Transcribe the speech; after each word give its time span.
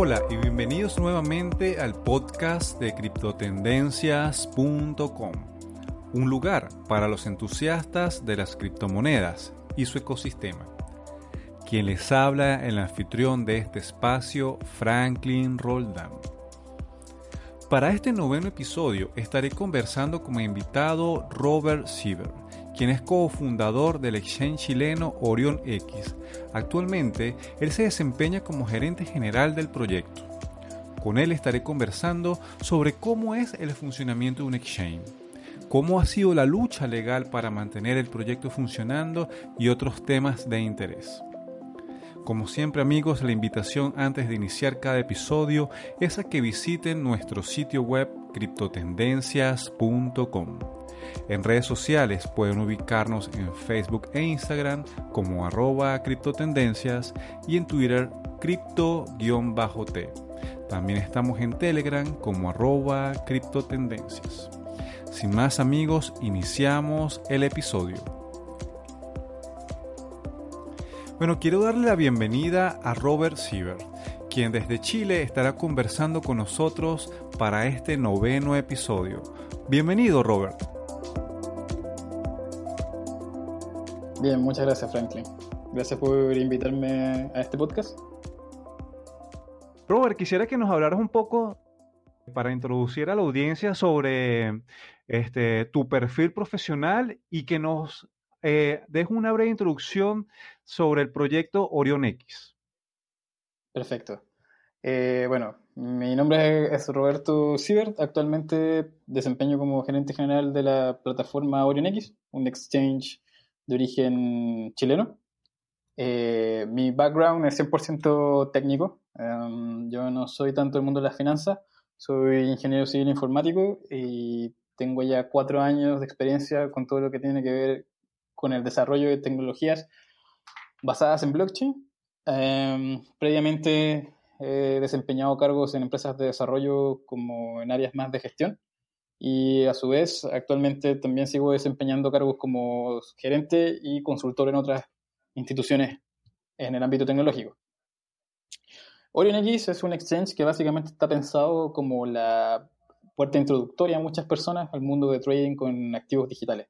Hola 0.00 0.22
y 0.30 0.36
bienvenidos 0.36 0.96
nuevamente 0.96 1.80
al 1.80 1.92
podcast 1.92 2.78
de 2.78 2.94
criptotendencias.com, 2.94 5.32
un 6.12 6.30
lugar 6.30 6.68
para 6.86 7.08
los 7.08 7.26
entusiastas 7.26 8.24
de 8.24 8.36
las 8.36 8.54
criptomonedas 8.54 9.52
y 9.76 9.86
su 9.86 9.98
ecosistema. 9.98 10.68
Quien 11.68 11.86
les 11.86 12.12
habla 12.12 12.64
el 12.64 12.78
anfitrión 12.78 13.44
de 13.44 13.58
este 13.58 13.80
espacio, 13.80 14.60
Franklin 14.78 15.58
Roldán. 15.58 16.12
Para 17.68 17.90
este 17.90 18.12
noveno 18.12 18.46
episodio 18.46 19.10
estaré 19.16 19.50
conversando 19.50 20.22
con 20.22 20.36
mi 20.36 20.44
invitado 20.44 21.28
Robert 21.28 21.88
Siever, 21.88 22.30
quien 22.78 22.90
es 22.90 23.00
cofundador 23.00 24.00
del 24.00 24.14
exchange 24.14 24.68
chileno 24.68 25.16
Orion 25.20 25.60
X. 25.66 26.14
Actualmente, 26.52 27.34
él 27.58 27.72
se 27.72 27.82
desempeña 27.82 28.44
como 28.44 28.66
gerente 28.66 29.04
general 29.04 29.56
del 29.56 29.68
proyecto. 29.68 30.22
Con 31.02 31.18
él 31.18 31.32
estaré 31.32 31.64
conversando 31.64 32.38
sobre 32.60 32.92
cómo 32.92 33.34
es 33.34 33.54
el 33.54 33.72
funcionamiento 33.72 34.42
de 34.42 34.48
un 34.48 34.54
exchange, 34.54 35.02
cómo 35.68 35.98
ha 35.98 36.06
sido 36.06 36.34
la 36.34 36.46
lucha 36.46 36.86
legal 36.86 37.26
para 37.26 37.50
mantener 37.50 37.96
el 37.96 38.06
proyecto 38.06 38.48
funcionando 38.48 39.28
y 39.58 39.70
otros 39.70 40.06
temas 40.06 40.48
de 40.48 40.60
interés. 40.60 41.20
Como 42.28 42.46
siempre 42.46 42.82
amigos, 42.82 43.22
la 43.22 43.32
invitación 43.32 43.94
antes 43.96 44.28
de 44.28 44.34
iniciar 44.34 44.80
cada 44.80 44.98
episodio 44.98 45.70
es 45.98 46.18
a 46.18 46.24
que 46.24 46.42
visiten 46.42 47.02
nuestro 47.02 47.42
sitio 47.42 47.80
web 47.80 48.10
criptotendencias.com. 48.34 50.58
En 51.30 51.42
redes 51.42 51.64
sociales 51.64 52.28
pueden 52.36 52.58
ubicarnos 52.58 53.30
en 53.32 53.54
Facebook 53.54 54.10
e 54.12 54.20
Instagram 54.20 54.84
como 55.10 55.46
arroba 55.46 56.02
criptotendencias 56.02 57.14
y 57.46 57.56
en 57.56 57.66
Twitter 57.66 58.10
cripto-t. 58.42 60.12
También 60.68 60.98
estamos 60.98 61.40
en 61.40 61.54
Telegram 61.54 62.14
como 62.16 62.50
arroba 62.50 63.14
criptotendencias. 63.24 64.50
Sin 65.10 65.34
más 65.34 65.60
amigos, 65.60 66.12
iniciamos 66.20 67.22
el 67.30 67.42
episodio. 67.42 68.17
Bueno, 71.18 71.40
quiero 71.40 71.58
darle 71.58 71.88
la 71.88 71.96
bienvenida 71.96 72.78
a 72.84 72.94
Robert 72.94 73.38
Siever, 73.38 73.76
quien 74.30 74.52
desde 74.52 74.80
Chile 74.80 75.22
estará 75.22 75.56
conversando 75.56 76.20
con 76.22 76.36
nosotros 76.36 77.12
para 77.36 77.66
este 77.66 77.96
noveno 77.96 78.54
episodio. 78.54 79.24
Bienvenido, 79.68 80.22
Robert. 80.22 80.62
Bien, 84.22 84.40
muchas 84.40 84.64
gracias, 84.64 84.92
Franklin. 84.92 85.24
Gracias 85.72 85.98
por 85.98 86.36
invitarme 86.36 87.32
a 87.34 87.40
este 87.40 87.58
podcast. 87.58 87.98
Robert, 89.88 90.16
quisiera 90.16 90.46
que 90.46 90.56
nos 90.56 90.70
hablaras 90.70 91.00
un 91.00 91.08
poco 91.08 91.58
para 92.32 92.52
introducir 92.52 93.10
a 93.10 93.16
la 93.16 93.22
audiencia 93.22 93.74
sobre 93.74 94.62
este, 95.08 95.64
tu 95.64 95.88
perfil 95.88 96.32
profesional 96.32 97.18
y 97.28 97.42
que 97.42 97.58
nos 97.58 98.08
eh, 98.42 98.82
dejo 98.88 99.14
una 99.14 99.32
breve 99.32 99.50
introducción 99.50 100.28
sobre 100.64 101.02
el 101.02 101.10
proyecto 101.10 101.68
Orion 101.68 102.04
X. 102.04 102.56
Perfecto. 103.72 104.22
Eh, 104.82 105.26
bueno, 105.28 105.56
mi 105.74 106.14
nombre 106.16 106.74
es 106.74 106.88
Roberto 106.88 107.58
Siebert. 107.58 107.98
Actualmente 108.00 108.90
desempeño 109.06 109.58
como 109.58 109.82
gerente 109.82 110.14
general 110.14 110.52
de 110.52 110.62
la 110.62 111.00
plataforma 111.02 111.66
Orion 111.66 111.86
X, 111.86 112.14
un 112.30 112.46
exchange 112.46 113.20
de 113.66 113.74
origen 113.74 114.72
chileno. 114.74 115.18
Eh, 115.96 116.66
mi 116.68 116.92
background 116.92 117.44
es 117.46 117.58
100% 117.58 118.50
técnico. 118.52 119.00
Em, 119.14 119.90
yo 119.90 120.10
no 120.10 120.28
soy 120.28 120.54
tanto 120.54 120.78
del 120.78 120.84
mundo 120.84 121.00
de 121.00 121.08
las 121.08 121.16
finanzas, 121.16 121.58
soy 121.96 122.50
ingeniero 122.50 122.86
civil 122.86 123.08
informático 123.08 123.80
y 123.90 124.54
tengo 124.76 125.02
ya 125.02 125.28
cuatro 125.28 125.60
años 125.60 125.98
de 125.98 126.06
experiencia 126.06 126.70
con 126.70 126.86
todo 126.86 127.00
lo 127.00 127.10
que 127.10 127.18
tiene 127.18 127.42
que 127.42 127.50
ver 127.50 127.86
con 128.38 128.52
el 128.52 128.62
desarrollo 128.62 129.08
de 129.08 129.18
tecnologías 129.18 129.88
basadas 130.80 131.24
en 131.24 131.32
blockchain. 131.32 131.90
Em, 132.24 133.02
previamente 133.18 134.14
he 134.38 134.78
desempeñado 134.80 135.36
cargos 135.36 135.74
en 135.74 135.82
empresas 135.82 136.16
de 136.16 136.26
desarrollo 136.26 137.04
como 137.04 137.60
en 137.62 137.72
áreas 137.72 137.96
más 137.96 138.12
de 138.12 138.20
gestión 138.20 138.60
y 139.18 139.64
a 139.64 139.74
su 139.74 139.88
vez 139.88 140.24
actualmente 140.24 140.94
también 140.94 141.26
sigo 141.26 141.50
desempeñando 141.50 142.12
cargos 142.12 142.36
como 142.38 143.00
gerente 143.16 143.76
y 143.82 144.04
consultor 144.04 144.48
en 144.48 144.54
otras 144.54 144.84
instituciones 145.34 145.98
en 146.58 146.76
el 146.76 146.82
ámbito 146.84 147.04
tecnológico. 147.04 147.56
OrionX 149.10 149.68
es 149.68 149.82
un 149.82 149.92
exchange 149.94 150.36
que 150.36 150.44
básicamente 150.44 150.92
está 150.92 151.08
pensado 151.08 151.72
como 151.72 152.06
la 152.06 152.70
puerta 153.16 153.38
introductoria 153.38 153.96
a 153.96 154.00
muchas 154.00 154.26
personas 154.26 154.68
al 154.72 154.82
mundo 154.82 155.10
de 155.10 155.18
trading 155.18 155.56
con 155.56 155.96
activos 155.96 156.28
digitales. 156.28 156.68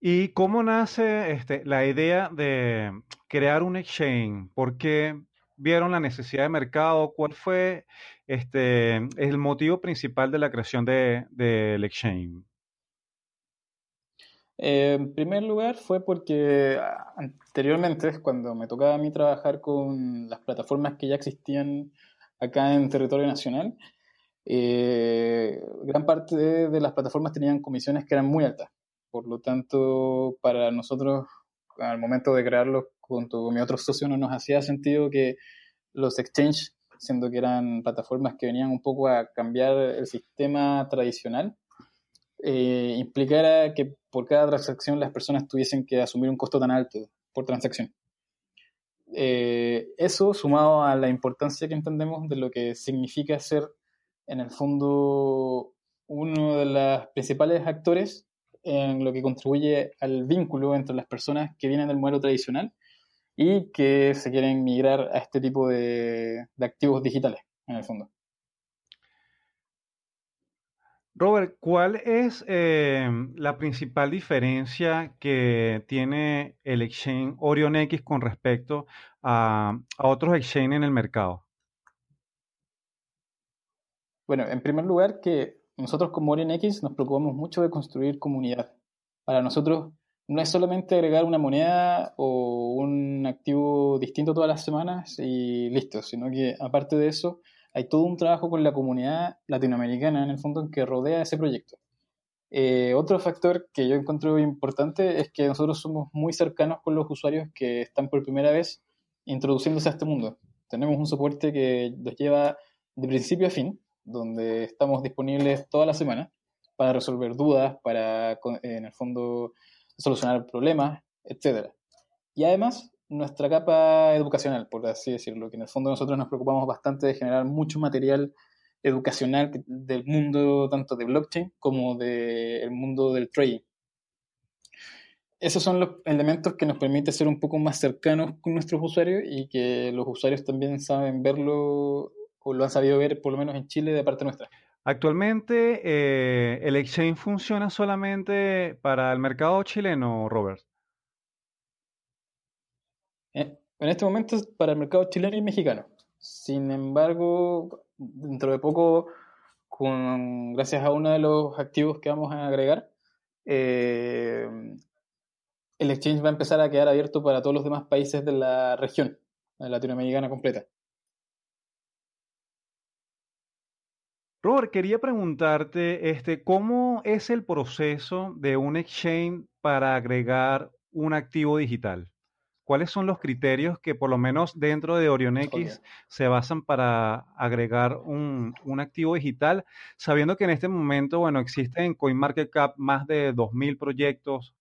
¿Y 0.00 0.28
cómo 0.28 0.62
nace 0.62 1.32
este, 1.32 1.64
la 1.64 1.84
idea 1.84 2.30
de 2.32 2.92
crear 3.26 3.64
un 3.64 3.76
exchange? 3.76 4.48
¿Por 4.54 4.78
qué 4.78 5.20
vieron 5.56 5.90
la 5.90 5.98
necesidad 5.98 6.44
de 6.44 6.48
mercado? 6.48 7.12
¿Cuál 7.16 7.32
fue 7.32 7.84
este, 8.28 8.96
el 8.96 9.38
motivo 9.38 9.80
principal 9.80 10.30
de 10.30 10.38
la 10.38 10.52
creación 10.52 10.84
del 10.84 11.26
de, 11.30 11.80
exchange? 11.82 12.44
Eh, 14.56 14.94
en 14.94 15.14
primer 15.14 15.42
lugar 15.42 15.76
fue 15.76 16.04
porque 16.04 16.80
anteriormente, 17.16 18.20
cuando 18.22 18.54
me 18.54 18.68
tocaba 18.68 18.94
a 18.94 18.98
mí 18.98 19.12
trabajar 19.12 19.60
con 19.60 20.28
las 20.28 20.40
plataformas 20.40 20.94
que 20.96 21.08
ya 21.08 21.16
existían 21.16 21.90
acá 22.38 22.72
en 22.72 22.88
territorio 22.88 23.26
nacional, 23.26 23.76
eh, 24.44 25.60
gran 25.82 26.06
parte 26.06 26.36
de 26.36 26.80
las 26.80 26.92
plataformas 26.92 27.32
tenían 27.32 27.60
comisiones 27.60 28.04
que 28.04 28.14
eran 28.14 28.26
muy 28.26 28.44
altas. 28.44 28.68
Por 29.18 29.26
lo 29.26 29.40
tanto, 29.40 30.36
para 30.40 30.70
nosotros, 30.70 31.26
al 31.78 31.98
momento 31.98 32.34
de 32.34 32.44
crearlo 32.44 32.90
junto 33.00 33.42
con 33.42 33.52
mi 33.52 33.60
otro 33.60 33.76
socio, 33.76 34.06
no 34.06 34.16
nos 34.16 34.30
hacía 34.30 34.62
sentido 34.62 35.10
que 35.10 35.34
los 35.92 36.20
exchanges, 36.20 36.76
siendo 37.00 37.28
que 37.28 37.38
eran 37.38 37.82
plataformas 37.82 38.36
que 38.38 38.46
venían 38.46 38.70
un 38.70 38.80
poco 38.80 39.08
a 39.08 39.26
cambiar 39.34 39.76
el 39.76 40.06
sistema 40.06 40.86
tradicional, 40.88 41.56
eh, 42.44 42.94
implicara 42.96 43.74
que 43.74 43.96
por 44.08 44.24
cada 44.28 44.46
transacción 44.46 45.00
las 45.00 45.10
personas 45.10 45.48
tuviesen 45.48 45.84
que 45.84 46.00
asumir 46.00 46.30
un 46.30 46.36
costo 46.36 46.60
tan 46.60 46.70
alto 46.70 47.10
por 47.32 47.44
transacción. 47.44 47.92
Eh, 49.12 49.88
eso 49.96 50.32
sumado 50.32 50.84
a 50.84 50.94
la 50.94 51.08
importancia 51.08 51.66
que 51.66 51.74
entendemos 51.74 52.28
de 52.28 52.36
lo 52.36 52.52
que 52.52 52.76
significa 52.76 53.36
ser 53.40 53.64
en 54.28 54.38
el 54.38 54.50
fondo 54.52 55.74
uno 56.06 56.56
de 56.58 56.66
los 56.66 57.08
principales 57.14 57.66
actores 57.66 58.27
en 58.68 59.02
lo 59.02 59.12
que 59.12 59.22
contribuye 59.22 59.92
al 60.00 60.24
vínculo 60.24 60.74
entre 60.74 60.94
las 60.94 61.06
personas 61.06 61.56
que 61.58 61.68
vienen 61.68 61.88
del 61.88 61.96
modelo 61.96 62.20
tradicional 62.20 62.72
y 63.34 63.70
que 63.72 64.14
se 64.14 64.30
quieren 64.30 64.62
migrar 64.62 65.10
a 65.12 65.18
este 65.18 65.40
tipo 65.40 65.68
de, 65.68 66.46
activos 66.60 67.02
digitales, 67.02 67.40
en 67.66 67.76
el 67.76 67.84
fondo. 67.84 68.10
Robert, 71.14 71.56
¿cuál 71.58 71.96
es 71.96 72.44
eh, 72.46 73.08
la 73.34 73.56
principal 73.56 74.10
diferencia 74.10 75.14
que 75.18 75.84
tiene 75.88 76.56
el 76.62 76.82
exchange 76.82 77.36
Orion 77.38 77.74
X 77.74 78.02
con 78.02 78.20
respecto 78.20 78.86
a, 79.22 79.80
a 79.96 80.06
otros 80.06 80.36
exchanges 80.36 80.76
en 80.76 80.84
el 80.84 80.90
mercado? 80.90 81.44
Bueno, 84.28 84.46
en 84.46 84.60
primer 84.60 84.84
lugar, 84.84 85.20
que 85.20 85.57
nosotros 85.78 86.10
como 86.10 86.36
X 86.36 86.82
nos 86.82 86.92
preocupamos 86.94 87.34
mucho 87.34 87.62
de 87.62 87.70
construir 87.70 88.18
comunidad. 88.18 88.74
Para 89.24 89.42
nosotros 89.42 89.92
no 90.26 90.42
es 90.42 90.48
solamente 90.48 90.94
agregar 90.94 91.24
una 91.24 91.38
moneda 91.38 92.14
o 92.16 92.74
un 92.74 93.24
activo 93.26 93.98
distinto 93.98 94.34
todas 94.34 94.48
las 94.48 94.64
semanas 94.64 95.18
y 95.18 95.70
listo, 95.70 96.02
sino 96.02 96.30
que 96.30 96.54
aparte 96.60 96.96
de 96.96 97.08
eso 97.08 97.40
hay 97.72 97.88
todo 97.88 98.02
un 98.02 98.16
trabajo 98.16 98.50
con 98.50 98.64
la 98.64 98.72
comunidad 98.72 99.38
latinoamericana 99.46 100.24
en 100.24 100.30
el 100.30 100.38
fondo 100.38 100.68
que 100.70 100.84
rodea 100.84 101.22
ese 101.22 101.38
proyecto. 101.38 101.78
Eh, 102.50 102.94
otro 102.94 103.20
factor 103.20 103.68
que 103.72 103.88
yo 103.88 103.94
encuentro 103.94 104.38
importante 104.38 105.20
es 105.20 105.30
que 105.30 105.46
nosotros 105.46 105.80
somos 105.80 106.08
muy 106.12 106.32
cercanos 106.32 106.78
con 106.82 106.94
los 106.94 107.06
usuarios 107.08 107.48
que 107.54 107.82
están 107.82 108.08
por 108.08 108.22
primera 108.22 108.50
vez 108.50 108.82
introduciéndose 109.26 109.88
a 109.88 109.92
este 109.92 110.06
mundo. 110.06 110.38
Tenemos 110.68 110.96
un 110.96 111.06
soporte 111.06 111.52
que 111.52 111.94
los 112.02 112.16
lleva 112.16 112.56
de 112.96 113.08
principio 113.08 113.46
a 113.46 113.50
fin 113.50 113.78
donde 114.08 114.64
estamos 114.64 115.02
disponibles 115.02 115.68
toda 115.68 115.86
la 115.86 115.94
semana 115.94 116.30
para 116.76 116.92
resolver 116.92 117.34
dudas, 117.34 117.76
para, 117.82 118.38
en 118.62 118.84
el 118.86 118.92
fondo, 118.92 119.52
solucionar 119.96 120.46
problemas, 120.46 121.02
etc. 121.24 121.70
Y 122.34 122.44
además, 122.44 122.92
nuestra 123.08 123.48
capa 123.48 124.14
educacional, 124.14 124.68
por 124.68 124.86
así 124.86 125.12
decirlo, 125.12 125.50
que 125.50 125.56
en 125.56 125.62
el 125.62 125.68
fondo 125.68 125.90
nosotros 125.90 126.16
nos 126.16 126.28
preocupamos 126.28 126.66
bastante 126.66 127.06
de 127.06 127.14
generar 127.14 127.44
mucho 127.44 127.78
material 127.78 128.32
educacional 128.82 129.50
del 129.66 130.04
mundo 130.04 130.68
tanto 130.68 130.94
de 130.94 131.04
blockchain 131.04 131.52
como 131.58 131.96
del 131.96 132.70
mundo 132.70 133.12
del 133.12 133.28
trading. 133.28 133.60
esos 135.40 135.62
son 135.62 135.80
los 135.80 135.90
elementos 136.04 136.54
que 136.54 136.66
nos 136.66 136.78
permiten 136.78 137.12
ser 137.12 137.26
un 137.26 137.40
poco 137.40 137.58
más 137.58 137.80
cercanos 137.80 138.34
con 138.40 138.54
nuestros 138.54 138.80
usuarios 138.82 139.22
y 139.26 139.48
que 139.48 139.90
los 139.92 140.06
usuarios 140.06 140.44
también 140.44 140.78
saben 140.80 141.22
verlo 141.22 142.12
o 142.48 142.54
lo 142.54 142.64
han 142.64 142.70
sabido 142.70 142.98
ver 142.98 143.20
por 143.20 143.32
lo 143.32 143.38
menos 143.38 143.54
en 143.54 143.66
Chile 143.66 143.92
de 143.92 144.04
parte 144.04 144.24
nuestra. 144.24 144.48
Actualmente 144.84 145.82
eh, 145.84 146.60
el 146.62 146.76
exchange 146.76 147.18
funciona 147.18 147.68
solamente 147.68 148.78
para 148.80 149.12
el 149.12 149.18
mercado 149.18 149.62
chileno, 149.62 150.28
Robert. 150.28 150.62
Eh, 153.34 153.58
en 153.78 153.88
este 153.88 154.04
momento 154.04 154.36
es 154.36 154.46
para 154.46 154.72
el 154.72 154.78
mercado 154.78 155.08
chileno 155.10 155.36
y 155.36 155.42
mexicano. 155.42 155.86
Sin 156.16 156.70
embargo, 156.70 157.84
dentro 157.98 158.50
de 158.50 158.58
poco, 158.58 159.08
con, 159.68 160.54
gracias 160.54 160.82
a 160.82 160.90
uno 160.90 161.10
de 161.10 161.18
los 161.18 161.58
activos 161.58 161.98
que 162.00 162.08
vamos 162.08 162.32
a 162.32 162.46
agregar, 162.46 162.90
eh, 163.44 164.48
el 165.78 165.90
exchange 165.90 166.24
va 166.24 166.28
a 166.28 166.32
empezar 166.32 166.60
a 166.60 166.70
quedar 166.70 166.88
abierto 166.88 167.22
para 167.22 167.42
todos 167.42 167.54
los 167.54 167.64
demás 167.64 167.84
países 167.84 168.24
de 168.24 168.32
la 168.32 168.76
región 168.76 169.18
latinoamericana 169.58 170.28
completa. 170.28 170.64
Robert, 174.42 174.70
quería 174.70 174.98
preguntarte, 174.98 176.10
este, 176.10 176.42
¿cómo 176.42 177.02
es 177.04 177.30
el 177.30 177.44
proceso 177.44 178.34
de 178.36 178.56
un 178.56 178.76
exchange 178.76 179.46
para 179.60 179.96
agregar 179.96 180.70
un 180.92 181.12
activo 181.12 181.58
digital? 181.58 182.08
¿Cuáles 182.64 182.90
son 182.90 183.06
los 183.06 183.18
criterios 183.18 183.78
que 183.80 183.94
por 183.94 184.10
lo 184.10 184.18
menos 184.18 184.58
dentro 184.58 184.96
de 184.96 185.08
OrionX 185.08 185.80
se 186.06 186.28
basan 186.28 186.62
para 186.62 187.26
agregar 187.36 187.96
un, 187.96 188.54
un, 188.64 188.80
activo 188.80 189.14
digital? 189.14 189.64
Sabiendo 189.96 190.36
que 190.36 190.44
en 190.44 190.50
este 190.50 190.68
momento, 190.68 191.20
bueno, 191.20 191.40
existen 191.40 191.84
en 191.84 191.94
CoinMarketCap 191.94 192.76
más 192.76 193.06
de 193.06 193.34
2.000 193.34 193.78
proyectos 193.78 194.54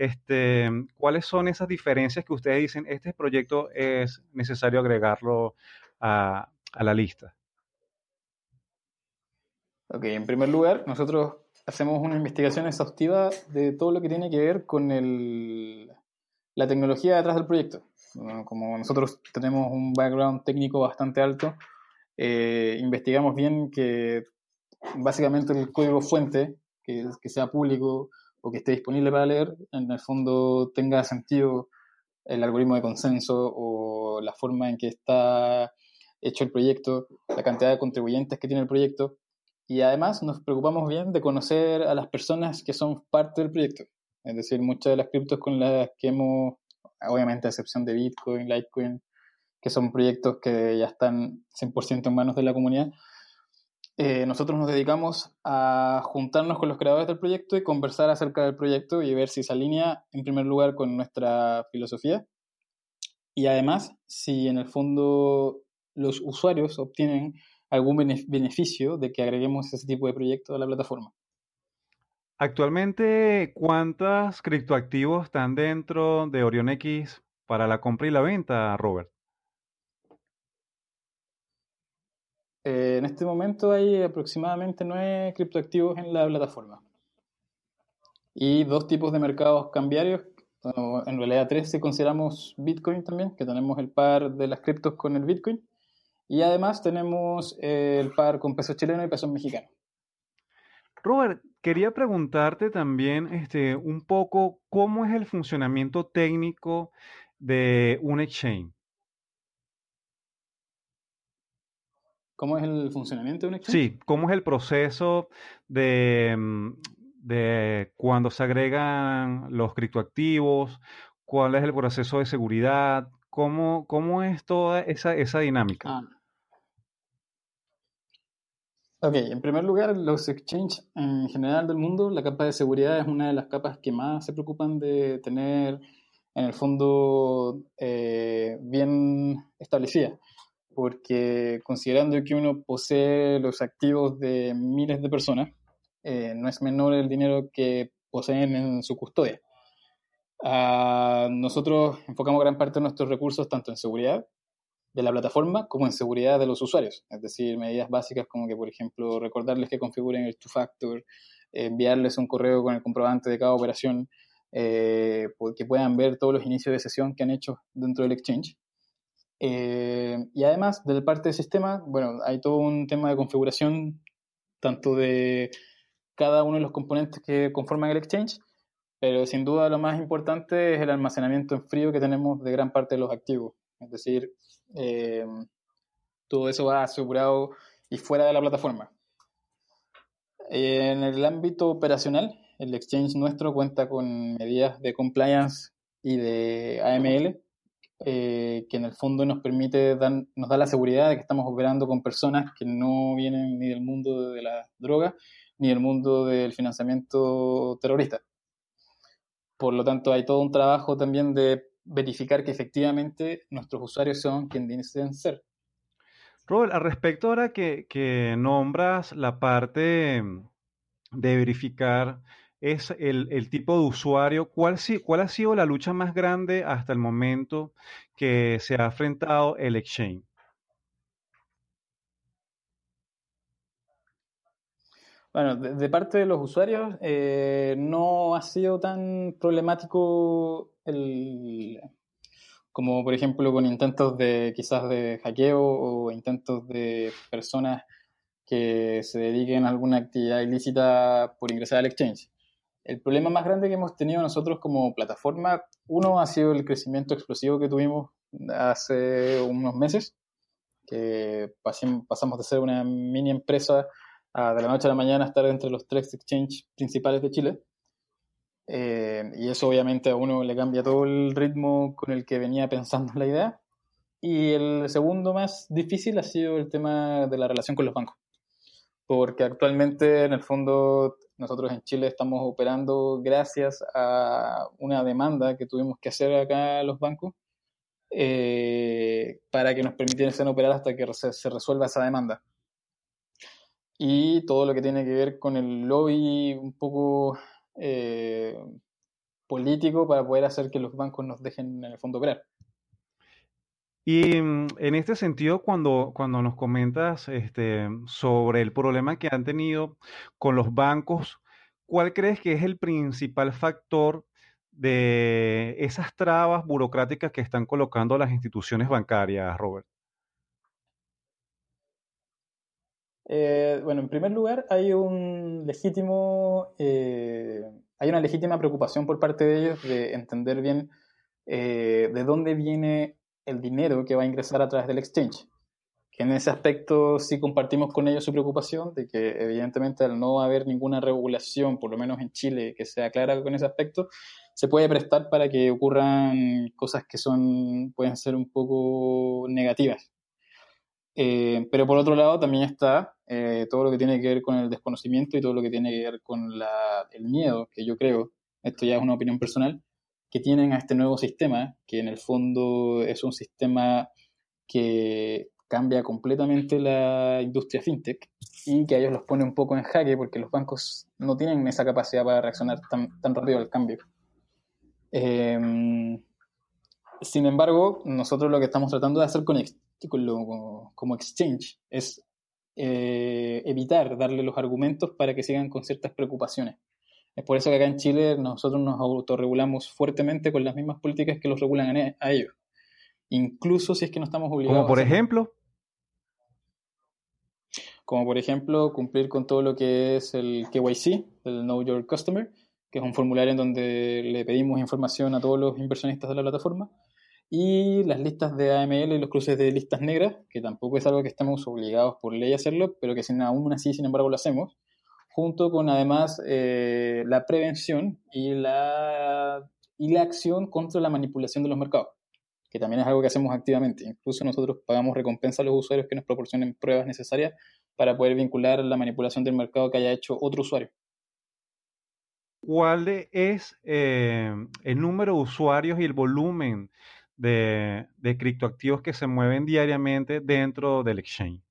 este, 0.00 0.70
¿Cuáles 0.96 1.26
son 1.26 1.46
esas 1.46 1.68
diferencias 1.68 2.24
que 2.24 2.32
ustedes 2.32 2.58
dicen, 2.58 2.86
este 2.88 3.12
proyecto 3.12 3.68
es 3.72 4.22
necesario 4.32 4.80
agregarlo 4.80 5.56
a, 6.00 6.48
la 6.80 6.94
lista? 6.94 7.34
Ok, 9.92 10.04
en 10.04 10.24
primer 10.24 10.48
lugar, 10.48 10.84
nosotros 10.86 11.34
hacemos 11.66 12.00
una 12.00 12.16
investigación 12.16 12.68
exhaustiva 12.68 13.30
de 13.48 13.72
todo 13.72 13.90
lo 13.90 14.00
que 14.00 14.08
tiene 14.08 14.30
que 14.30 14.38
ver 14.38 14.64
con 14.64 14.92
el, 14.92 15.90
la 16.54 16.68
tecnología 16.68 17.16
detrás 17.16 17.34
del 17.34 17.46
proyecto. 17.46 17.82
Como 18.44 18.78
nosotros 18.78 19.20
tenemos 19.34 19.66
un 19.72 19.92
background 19.92 20.44
técnico 20.44 20.78
bastante 20.78 21.20
alto, 21.20 21.54
eh, 22.16 22.78
investigamos 22.80 23.34
bien 23.34 23.68
que 23.68 24.22
básicamente 24.94 25.52
el 25.58 25.72
código 25.72 26.00
fuente, 26.00 26.54
que, 26.84 27.04
que 27.20 27.28
sea 27.28 27.48
público, 27.48 28.10
o 28.42 28.52
que 28.52 28.58
esté 28.58 28.70
disponible 28.70 29.10
para 29.10 29.26
leer, 29.26 29.56
en 29.72 29.90
el 29.90 29.98
fondo 29.98 30.70
tenga 30.72 31.02
sentido 31.02 31.68
el 32.26 32.44
algoritmo 32.44 32.76
de 32.76 32.82
consenso 32.82 33.52
o 33.56 34.20
la 34.20 34.34
forma 34.34 34.70
en 34.70 34.76
que 34.76 34.86
está 34.86 35.72
hecho 36.20 36.44
el 36.44 36.52
proyecto, 36.52 37.08
la 37.28 37.42
cantidad 37.42 37.70
de 37.70 37.78
contribuyentes 37.78 38.38
que 38.38 38.46
tiene 38.46 38.62
el 38.62 38.68
proyecto. 38.68 39.16
Y 39.70 39.82
además 39.82 40.20
nos 40.24 40.40
preocupamos 40.40 40.88
bien 40.88 41.12
de 41.12 41.20
conocer 41.20 41.84
a 41.84 41.94
las 41.94 42.08
personas 42.08 42.64
que 42.64 42.72
son 42.72 43.04
parte 43.08 43.40
del 43.40 43.52
proyecto. 43.52 43.84
Es 44.24 44.34
decir, 44.34 44.60
muchas 44.60 44.90
de 44.90 44.96
las 44.96 45.10
criptos 45.10 45.38
con 45.38 45.60
las 45.60 45.90
que 45.96 46.08
hemos, 46.08 46.54
obviamente 47.08 47.46
a 47.46 47.50
excepción 47.50 47.84
de 47.84 47.92
Bitcoin, 47.92 48.48
Litecoin, 48.48 49.00
que 49.62 49.70
son 49.70 49.92
proyectos 49.92 50.38
que 50.42 50.76
ya 50.76 50.86
están 50.86 51.44
100% 51.54 52.08
en 52.08 52.14
manos 52.16 52.34
de 52.34 52.42
la 52.42 52.52
comunidad, 52.52 52.90
eh, 53.96 54.26
nosotros 54.26 54.58
nos 54.58 54.66
dedicamos 54.66 55.36
a 55.44 56.02
juntarnos 56.04 56.58
con 56.58 56.68
los 56.68 56.76
creadores 56.76 57.06
del 57.06 57.20
proyecto 57.20 57.56
y 57.56 57.62
conversar 57.62 58.10
acerca 58.10 58.42
del 58.42 58.56
proyecto 58.56 59.02
y 59.02 59.14
ver 59.14 59.28
si 59.28 59.44
se 59.44 59.52
alinea 59.52 60.04
en 60.10 60.24
primer 60.24 60.46
lugar 60.46 60.74
con 60.74 60.96
nuestra 60.96 61.64
filosofía 61.70 62.26
y 63.36 63.46
además 63.46 63.92
si 64.06 64.48
en 64.48 64.58
el 64.58 64.66
fondo 64.66 65.60
los 65.94 66.20
usuarios 66.24 66.80
obtienen 66.80 67.34
algún 67.70 67.96
beneficio 67.96 68.96
de 68.98 69.12
que 69.12 69.22
agreguemos 69.22 69.72
ese 69.72 69.86
tipo 69.86 70.06
de 70.06 70.12
proyecto 70.12 70.54
a 70.54 70.58
la 70.58 70.66
plataforma. 70.66 71.12
Actualmente, 72.38 73.52
¿cuántos 73.54 74.42
criptoactivos 74.42 75.26
están 75.26 75.54
dentro 75.54 76.26
de 76.26 76.42
OrionX 76.42 77.22
para 77.46 77.66
la 77.66 77.80
compra 77.80 78.08
y 78.08 78.10
la 78.10 78.22
venta, 78.22 78.76
Robert? 78.76 79.10
Eh, 82.64 82.96
en 82.98 83.04
este 83.04 83.24
momento 83.24 83.72
hay 83.72 84.02
aproximadamente 84.02 84.84
nueve 84.84 85.32
criptoactivos 85.36 85.98
en 85.98 86.12
la 86.12 86.26
plataforma. 86.26 86.82
Y 88.34 88.64
dos 88.64 88.86
tipos 88.86 89.12
de 89.12 89.18
mercados 89.18 89.70
cambiarios. 89.70 90.22
en 91.06 91.18
realidad 91.18 91.46
tres 91.48 91.70
si 91.70 91.80
consideramos 91.80 92.54
Bitcoin 92.56 93.02
también, 93.04 93.34
que 93.36 93.44
tenemos 93.44 93.78
el 93.78 93.90
par 93.90 94.32
de 94.32 94.46
las 94.46 94.60
criptos 94.60 94.94
con 94.94 95.16
el 95.16 95.24
Bitcoin. 95.24 95.62
Y 96.30 96.42
además 96.42 96.80
tenemos 96.80 97.58
eh, 97.60 97.98
el 98.00 98.12
par 98.12 98.38
con 98.38 98.54
pesos 98.54 98.76
chileno 98.76 99.02
y 99.02 99.08
pesos 99.08 99.28
mexicano. 99.28 99.66
Robert, 101.02 101.42
quería 101.60 101.90
preguntarte 101.90 102.70
también 102.70 103.34
este, 103.34 103.74
un 103.74 104.02
poco 104.02 104.60
cómo 104.68 105.04
es 105.04 105.12
el 105.12 105.26
funcionamiento 105.26 106.06
técnico 106.06 106.92
de 107.40 107.98
un 108.02 108.20
exchange. 108.20 108.72
¿Cómo 112.36 112.58
es 112.58 112.62
el 112.62 112.92
funcionamiento 112.92 113.46
de 113.46 113.48
un 113.48 113.54
exchange? 113.56 113.72
Sí, 113.72 113.98
¿cómo 114.06 114.30
es 114.30 114.34
el 114.34 114.44
proceso 114.44 115.30
de, 115.66 116.36
mm, 116.38 116.70
de 117.24 117.92
cuando 117.96 118.30
se 118.30 118.44
agregan 118.44 119.48
los 119.50 119.74
criptoactivos? 119.74 120.80
¿Cuál 121.24 121.56
es 121.56 121.64
el 121.64 121.74
proceso 121.74 122.20
de 122.20 122.26
seguridad? 122.26 123.08
¿Cómo, 123.30 123.84
cómo 123.88 124.22
es 124.22 124.44
toda 124.44 124.82
esa, 124.82 125.16
esa 125.16 125.40
dinámica? 125.40 125.88
Ah. 125.88 126.19
Ok, 129.02 129.14
en 129.14 129.40
primer 129.40 129.64
lugar, 129.64 129.96
los 129.96 130.28
exchanges 130.28 130.86
en 130.94 131.28
general 131.28 131.66
del 131.66 131.78
mundo, 131.78 132.10
la 132.10 132.22
capa 132.22 132.44
de 132.44 132.52
seguridad 132.52 132.98
es 132.98 133.06
una 133.06 133.28
de 133.28 133.32
las 133.32 133.46
capas 133.46 133.78
que 133.78 133.92
más 133.92 134.26
se 134.26 134.32
preocupan 134.32 134.78
de 134.78 135.18
tener 135.20 135.80
en 136.34 136.44
el 136.44 136.52
fondo 136.52 137.62
eh, 137.78 138.58
bien 138.60 139.36
establecida 139.58 140.18
porque 140.74 141.60
considerando 141.64 142.22
que 142.24 142.34
uno 142.34 142.62
posee 142.62 143.38
los 143.40 143.60
activos 143.60 144.18
de 144.18 144.54
miles 144.54 145.02
de 145.02 145.08
personas, 145.08 145.50
eh, 146.02 146.32
no 146.34 146.48
es 146.48 146.62
menor 146.62 146.94
el 146.94 147.08
dinero 147.08 147.50
que 147.52 147.90
poseen 148.10 148.54
en 148.54 148.82
su 148.82 148.96
custodia. 148.96 149.40
Ah, 150.42 151.28
nosotros 151.30 151.98
enfocamos 152.08 152.40
gran 152.40 152.56
parte 152.56 152.78
de 152.78 152.84
nuestros 152.84 153.08
recursos 153.08 153.48
tanto 153.48 153.70
en 153.70 153.76
seguridad 153.76 154.26
de 154.92 155.02
la 155.02 155.12
plataforma 155.12 155.68
como 155.68 155.86
en 155.86 155.92
seguridad 155.92 156.38
de 156.38 156.46
los 156.46 156.62
usuarios, 156.62 157.04
es 157.08 157.20
decir, 157.20 157.56
medidas 157.58 157.88
básicas 157.88 158.26
como 158.26 158.48
que, 158.48 158.56
por 158.56 158.68
ejemplo, 158.68 159.20
recordarles 159.20 159.68
que 159.68 159.78
configuren 159.78 160.24
el 160.24 160.36
two-factor, 160.36 161.04
enviarles 161.52 162.18
un 162.18 162.26
correo 162.26 162.62
con 162.62 162.74
el 162.74 162.82
comprobante 162.82 163.30
de 163.30 163.38
cada 163.38 163.52
operación, 163.52 164.08
eh, 164.52 165.28
que 165.56 165.64
puedan 165.64 165.96
ver 165.96 166.18
todos 166.18 166.34
los 166.34 166.44
inicios 166.44 166.72
de 166.72 166.80
sesión 166.80 167.14
que 167.14 167.22
han 167.22 167.30
hecho 167.30 167.58
dentro 167.72 168.02
del 168.02 168.12
exchange. 168.12 168.56
Eh, 169.38 170.18
y 170.34 170.44
además, 170.44 170.82
de 170.84 171.00
parte 171.02 171.28
del 171.28 171.34
sistema, 171.34 171.82
bueno, 171.86 172.18
hay 172.24 172.40
todo 172.40 172.56
un 172.56 172.86
tema 172.86 173.10
de 173.10 173.16
configuración, 173.16 174.00
tanto 174.60 174.94
de 174.94 175.50
cada 176.14 176.42
uno 176.42 176.56
de 176.56 176.62
los 176.62 176.72
componentes 176.72 177.22
que 177.22 177.50
conforman 177.52 177.90
el 177.90 177.96
exchange, 177.96 178.38
pero 178.98 179.24
sin 179.24 179.44
duda 179.44 179.70
lo 179.70 179.78
más 179.78 179.98
importante 179.98 180.74
es 180.74 180.80
el 180.82 180.90
almacenamiento 180.90 181.54
en 181.54 181.66
frío 181.68 181.92
que 181.92 182.00
tenemos 182.00 182.42
de 182.42 182.52
gran 182.52 182.70
parte 182.70 182.96
de 182.96 183.00
los 183.00 183.10
activos. 183.10 183.54
Es 183.80 183.90
decir, 183.90 184.30
eh, 184.74 185.26
todo 186.28 186.48
eso 186.48 186.64
va 186.64 186.82
asegurado 186.82 187.50
y 187.88 187.98
fuera 187.98 188.26
de 188.26 188.32
la 188.32 188.40
plataforma. 188.40 188.90
En 190.48 191.02
el 191.02 191.24
ámbito 191.24 191.68
operacional, 191.68 192.38
el 192.58 192.74
exchange 192.74 193.14
nuestro 193.14 193.54
cuenta 193.54 193.88
con 193.88 194.34
medidas 194.34 194.80
de 194.80 194.92
compliance 194.92 195.70
y 196.02 196.16
de 196.16 196.80
AML 196.82 197.40
eh, 198.02 198.66
que 198.70 198.78
en 198.78 198.86
el 198.86 198.94
fondo 198.94 199.26
nos 199.26 199.40
permite, 199.42 199.94
nos 200.34 200.48
da 200.48 200.56
la 200.56 200.66
seguridad 200.66 201.10
de 201.10 201.16
que 201.16 201.20
estamos 201.20 201.44
operando 201.46 201.86
con 201.86 202.02
personas 202.02 202.52
que 202.58 202.64
no 202.64 203.14
vienen 203.14 203.58
ni 203.58 203.68
del 203.68 203.82
mundo 203.82 204.30
de 204.30 204.40
la 204.40 204.66
droga 204.78 205.14
ni 205.58 205.68
del 205.68 205.80
mundo 205.80 206.24
del 206.24 206.54
financiamiento 206.54 207.78
terrorista. 207.82 208.22
Por 209.58 209.74
lo 209.74 209.84
tanto, 209.84 210.14
hay 210.14 210.24
todo 210.24 210.40
un 210.40 210.50
trabajo 210.50 210.96
también 210.96 211.34
de 211.34 211.69
verificar 211.84 212.44
que 212.44 212.50
efectivamente 212.50 213.46
nuestros 213.50 213.82
usuarios 213.82 214.20
son 214.20 214.48
quienes 214.48 214.92
deben 214.92 215.14
ser. 215.14 215.42
Robert, 216.46 216.72
al 216.72 216.80
respecto 216.80 217.28
ahora 217.28 217.52
que, 217.52 218.34
nombras 218.36 219.12
la 219.12 219.38
parte 219.38 220.22
de 221.12 221.36
verificar 221.36 222.20
es 222.60 222.94
el, 222.98 223.48
tipo 223.50 223.78
de 223.78 223.86
usuario. 223.86 224.48
¿Cuál, 224.50 224.76
¿Cuál 225.04 225.20
ha 225.20 225.28
sido 225.28 225.54
la 225.54 225.64
lucha 225.64 225.92
más 225.92 226.12
grande 226.12 226.64
hasta 226.64 226.92
el 226.92 226.98
momento 226.98 227.72
que 228.16 228.58
se 228.60 228.74
ha 228.74 228.86
enfrentado 228.86 229.56
el 229.56 229.76
exchange? 229.76 230.29
Bueno, 235.32 235.54
de, 235.54 235.88
parte 235.88 236.18
de 236.18 236.26
los 236.26 236.40
usuarios 236.42 236.96
eh, 237.00 237.76
no 237.78 238.34
ha 238.34 238.42
sido 238.42 238.80
tan 238.80 239.36
problemático 239.40 240.72
el, 240.84 241.80
como 242.72 243.04
por 243.04 243.14
ejemplo 243.14 243.52
con 243.52 243.64
intentos 243.64 244.18
de 244.18 244.52
quizás 244.56 244.88
de 244.88 245.20
hackeo 245.22 245.62
o 245.62 246.10
intentos 246.10 246.66
de 246.66 247.12
personas 247.30 247.84
que 248.44 249.04
se 249.04 249.20
dediquen 249.20 249.64
a 249.64 249.68
alguna 249.68 249.98
actividad 249.98 250.40
ilícita 250.40 251.36
por 251.38 251.52
ingresar 251.52 251.78
al 251.78 251.86
exchange. 251.86 252.28
El 252.82 253.00
problema 253.00 253.30
más 253.30 253.44
grande 253.44 253.68
que 253.68 253.74
hemos 253.74 253.94
tenido 253.94 254.20
nosotros 254.22 254.58
como 254.58 254.92
plataforma, 254.96 255.62
uno 255.86 256.18
ha 256.18 256.26
sido 256.26 256.50
el 256.50 256.64
crecimiento 256.64 257.14
explosivo 257.14 257.60
que 257.60 257.68
tuvimos 257.68 258.10
hace 258.52 259.40
unos 259.40 259.76
meses, 259.76 260.16
que 260.86 261.52
pasamos 261.62 262.38
de 262.38 262.44
ser 262.44 262.58
una 262.58 262.82
mini 262.82 263.30
empresa 263.30 263.86
de 264.34 264.62
la 264.62 264.68
noche 264.68 264.86
a 264.86 264.90
la 264.90 264.94
mañana 264.94 265.26
estar 265.26 265.44
entre 265.46 265.70
los 265.70 265.86
tres 265.86 266.14
exchanges 266.14 266.66
principales 266.76 267.22
de 267.22 267.30
Chile. 267.30 267.60
Eh, 268.66 269.32
y 269.34 269.48
eso 269.48 269.68
obviamente 269.68 270.10
a 270.10 270.16
uno 270.16 270.44
le 270.44 270.54
cambia 270.54 270.82
todo 270.82 271.04
el 271.04 271.34
ritmo 271.34 271.96
con 271.96 272.12
el 272.12 272.24
que 272.24 272.38
venía 272.38 272.68
pensando 272.68 273.12
la 273.16 273.26
idea. 273.26 273.60
Y 274.20 274.52
el 274.52 274.88
segundo 274.88 275.32
más 275.34 275.66
difícil 275.68 276.18
ha 276.18 276.22
sido 276.22 276.58
el 276.58 276.68
tema 276.68 277.26
de 277.26 277.38
la 277.38 277.48
relación 277.48 277.74
con 277.74 277.86
los 277.86 277.94
bancos. 277.94 278.16
Porque 279.06 279.42
actualmente, 279.42 280.24
en 280.24 280.32
el 280.34 280.42
fondo, 280.42 281.16
nosotros 281.36 281.72
en 281.72 281.82
Chile 281.82 282.06
estamos 282.06 282.40
operando 282.42 283.20
gracias 283.22 283.82
a 283.94 284.68
una 284.78 285.02
demanda 285.02 285.56
que 285.56 285.66
tuvimos 285.66 285.98
que 286.00 286.10
hacer 286.10 286.32
acá 286.34 286.80
a 286.80 286.82
los 286.84 287.00
bancos 287.00 287.34
eh, 288.10 289.40
para 289.50 289.74
que 289.74 289.82
nos 289.82 289.94
permitiesen 289.94 290.48
operar 290.48 290.72
hasta 290.72 290.94
que 290.94 291.06
se 291.12 291.50
resuelva 291.50 291.86
esa 291.86 292.04
demanda 292.04 292.42
y 294.02 294.46
todo 294.46 294.64
lo 294.64 294.72
que 294.72 294.80
tiene 294.80 295.04
que 295.04 295.12
ver 295.12 295.38
con 295.38 295.58
el 295.58 295.82
lobby 295.82 296.54
un 296.54 296.72
poco 296.72 297.38
eh, 297.76 298.58
político 299.46 300.08
para 300.08 300.26
poder 300.26 300.46
hacer 300.46 300.70
que 300.70 300.80
los 300.80 300.96
bancos 300.96 301.26
nos 301.26 301.42
dejen 301.42 301.84
en 301.84 301.92
el 301.92 301.98
fondo 301.98 302.16
operar. 302.16 302.42
Y 304.06 304.40
mm, 304.40 304.68
en 304.78 304.94
este 304.94 305.14
sentido, 305.16 305.60
cuando, 305.60 306.12
cuando 306.14 306.40
nos 306.40 306.56
comentas 306.56 307.28
este, 307.28 307.90
sobre 308.06 308.62
el 308.62 308.72
problema 308.72 309.18
que 309.18 309.28
han 309.30 309.44
tenido 309.44 309.98
con 310.38 310.56
los 310.56 310.72
bancos, 310.72 311.38
¿cuál 311.84 312.14
crees 312.14 312.40
que 312.40 312.52
es 312.54 312.62
el 312.62 312.78
principal 312.78 313.52
factor 313.52 314.24
de 314.70 315.76
esas 315.78 316.16
trabas 316.16 316.64
burocráticas 316.64 317.32
que 317.32 317.42
están 317.42 317.66
colocando 317.66 318.16
las 318.16 318.30
instituciones 318.30 318.88
bancarias, 318.88 319.58
Robert? 319.58 319.86
Eh, 323.32 323.80
bueno, 323.84 324.00
en 324.00 324.08
primer 324.08 324.32
lugar, 324.32 324.66
hay 324.70 324.92
un 324.92 325.62
legítimo, 325.64 326.74
eh, 326.78 327.62
hay 328.00 328.08
una 328.08 328.20
legítima 328.20 328.58
preocupación 328.58 329.06
por 329.06 329.20
parte 329.20 329.44
de 329.44 329.58
ellos 329.60 329.82
de 329.84 330.14
entender 330.14 330.60
bien 330.60 330.90
eh, 331.46 332.10
de 332.12 332.24
dónde 332.24 332.54
viene 332.54 333.18
el 333.46 333.60
dinero 333.60 334.04
que 334.04 334.16
va 334.16 334.24
a 334.24 334.26
ingresar 334.26 334.60
a 334.62 334.68
través 334.68 334.88
del 334.88 334.98
exchange. 334.98 335.46
Que 336.10 336.24
en 336.24 336.32
ese 336.32 336.50
aspecto 336.50 337.20
sí 337.20 337.38
compartimos 337.38 337.94
con 337.94 338.08
ellos 338.08 338.24
su 338.24 338.32
preocupación 338.32 338.94
de 338.94 339.06
que 339.06 339.40
evidentemente 339.40 340.04
al 340.04 340.18
no 340.18 340.40
haber 340.40 340.66
ninguna 340.66 341.00
regulación, 341.00 341.78
por 341.78 341.92
lo 341.92 341.98
menos 341.98 342.18
en 342.20 342.32
Chile, 342.32 342.74
que 342.76 342.84
sea 342.84 343.12
clara 343.12 343.40
con 343.44 343.54
ese 343.54 343.64
aspecto, 343.64 344.08
se 344.54 344.66
puede 344.66 344.88
prestar 344.88 345.30
para 345.30 345.48
que 345.48 345.70
ocurran 345.70 346.70
cosas 346.74 347.04
que 347.08 347.16
son 347.16 347.92
pueden 347.94 348.16
ser 348.16 348.34
un 348.34 348.50
poco 348.50 349.46
negativas. 349.48 350.10
pero 351.14 351.86
por 351.86 351.98
otro 351.98 352.14
lado 352.16 352.40
también 352.40 352.64
está 352.64 353.14
eh, 353.32 353.68
todo 353.70 353.84
lo 353.84 353.92
que 353.92 353.98
tiene 353.98 354.20
que 354.20 354.26
ver 354.26 354.42
con 354.42 354.56
el 354.56 354.68
desconocimiento 354.68 355.38
y 355.38 355.40
todo 355.40 355.54
lo 355.54 355.62
que 355.62 355.70
tiene 355.70 355.92
que 355.92 356.02
ver 356.02 356.20
con 356.20 356.50
el 357.12 357.24
miedo, 357.28 357.68
que 357.72 357.86
yo 357.86 357.96
creo, 357.96 358.32
esto 358.64 358.84
ya 358.84 358.96
es 358.96 359.02
una 359.02 359.14
opinión 359.14 359.38
personal, 359.38 359.80
que 360.32 360.40
tienen 360.40 360.72
a 360.72 360.78
este 360.78 360.96
nuevo 360.96 361.16
sistema, 361.16 361.76
que 361.86 362.00
en 362.00 362.08
el 362.08 362.18
fondo 362.18 363.04
es 363.04 363.22
un 363.22 363.32
sistema 363.32 364.08
que 364.66 365.50
cambia 365.68 366.02
completamente 366.02 366.80
la 366.80 367.40
industria 367.40 367.80
fintech 367.80 368.28
y 368.66 368.84
que 368.84 368.96
a 368.96 368.98
ellos 368.98 369.12
los 369.12 369.22
pone 369.22 369.44
un 369.44 369.54
poco 369.54 369.76
en 369.76 369.84
jaque 369.84 370.16
porque 370.16 370.40
los 370.40 370.50
bancos 370.50 371.06
no 371.18 371.36
tienen 371.36 371.64
esa 371.68 371.84
capacidad 371.84 372.24
para 372.24 372.40
reaccionar 372.40 372.80
tan, 372.90 373.20
tan 373.20 373.32
rápido 373.32 373.58
al 373.58 373.68
cambio. 373.68 373.98
Em, 375.12 376.20
sin 377.20 377.46
embargo, 377.46 378.02
nosotros 378.06 378.50
lo 378.50 378.58
que 378.58 378.64
estamos 378.64 378.90
tratando 378.90 379.20
de 379.20 379.26
hacer 379.26 379.44
con, 379.44 379.56
como 380.96 381.14
exchange 381.14 381.78
es 381.90 382.24
eh, 382.76 383.62
evitar 383.66 384.16
darle 384.16 384.42
los 384.42 384.56
argumentos 384.56 385.10
para 385.16 385.34
que 385.34 385.42
sigan 385.42 385.68
con 385.68 385.84
ciertas 385.84 386.12
preocupaciones. 386.12 386.76
Es 387.36 387.44
por 387.44 387.56
eso 387.56 387.70
que 387.70 387.76
acá 387.76 387.84
en 387.84 387.96
Chile 387.96 388.36
nosotros 388.38 388.80
nos 388.80 388.98
autorregulamos 389.00 389.90
fuertemente 389.90 390.52
con 390.52 390.64
las 390.64 390.74
mismas 390.74 391.00
políticas 391.00 391.38
que 391.40 391.48
los 391.48 391.60
regulan 391.60 392.14
a, 392.18 392.32
ellos. 392.32 392.52
Incluso 393.28 393.94
si 393.94 394.04
es 394.04 394.10
que 394.10 394.18
no 394.18 394.24
estamos 394.24 394.50
obligados. 394.52 394.78
Como 394.78 394.88
por 394.88 395.00
ejemplo. 395.00 395.52
Como 398.04 398.24
por 398.24 398.38
ejemplo 398.38 398.92
cumplir 398.92 399.28
con 399.28 399.46
todo 399.46 399.62
lo 399.62 399.76
que 399.76 400.16
es 400.16 400.34
el 400.34 400.66
KYC, 400.72 401.24
el 401.44 401.62
Know 401.62 401.82
Your 401.82 402.04
Customer, 402.06 402.50
que 402.90 402.98
es 402.98 403.04
un 403.04 403.14
formulario 403.14 403.52
en 403.52 403.56
donde 403.56 404.22
le 404.24 404.44
pedimos 404.44 404.80
información 404.80 405.34
a 405.34 405.40
todos 405.40 405.60
los 405.60 405.78
inversionistas 405.78 406.28
de 406.28 406.34
la 406.34 406.42
plataforma 406.42 406.90
y 407.50 408.04
las 408.04 408.20
listas 408.20 408.56
de 408.56 408.72
AML 408.72 409.12
y 409.12 409.18
los 409.18 409.28
cruces 409.28 409.58
de 409.58 409.72
listas 409.72 410.00
negras, 410.00 410.36
que 410.48 410.60
tampoco 410.60 410.96
es 410.98 411.06
algo 411.06 411.20
que 411.22 411.28
estemos 411.28 411.66
obligados 411.66 412.14
por 412.22 412.32
ley 412.32 412.52
a 412.52 412.56
hacerlo, 412.56 412.96
pero 413.00 413.16
que 413.16 413.24
sin, 413.24 413.42
aún 413.42 413.72
así, 413.72 413.92
sin 413.92 414.04
embargo, 414.04 414.28
lo 414.28 414.36
hacemos, 414.36 414.78
junto 415.32 415.72
con 415.72 415.88
además 415.88 416.40
eh, 416.46 417.24
la 417.26 417.44
prevención 417.46 418.20
y 418.32 418.54
la, 418.54 419.68
y 419.98 420.12
la 420.12 420.22
acción 420.22 420.70
contra 420.70 421.00
la 421.00 421.10
manipulación 421.10 421.64
de 421.64 421.70
los 421.70 421.78
mercados, 421.78 422.08
que 422.70 422.78
también 422.78 423.00
es 423.00 423.08
algo 423.08 423.20
que 423.20 423.26
hacemos 423.26 423.52
activamente. 423.52 424.04
Incluso 424.04 424.44
nosotros 424.44 424.78
pagamos 424.86 425.16
recompensa 425.16 425.62
a 425.62 425.64
los 425.64 425.74
usuarios 425.74 426.06
que 426.08 426.14
nos 426.14 426.24
proporcionen 426.24 426.74
pruebas 426.74 427.06
necesarias 427.06 427.52
para 427.96 428.16
poder 428.16 428.36
vincular 428.36 428.78
la 428.84 428.96
manipulación 428.96 429.42
del 429.42 429.54
mercado 429.54 429.90
que 429.90 429.98
haya 429.98 430.12
hecho 430.12 430.38
otro 430.40 430.62
usuario. 430.62 430.90
¿Cuál 432.62 433.08
es 433.32 433.76
eh, 433.82 434.54
el 434.84 435.00
número 435.00 435.34
de 435.34 435.40
usuarios 435.40 435.98
y 435.98 436.04
el 436.04 436.12
volumen 436.12 436.90
de, 437.40 438.36
criptoactivos 438.38 439.02
que 439.02 439.12
se 439.12 439.26
mueven 439.26 439.64
diariamente 439.64 440.40
dentro 440.40 441.02
del 441.02 441.18
exchange? 441.18 441.62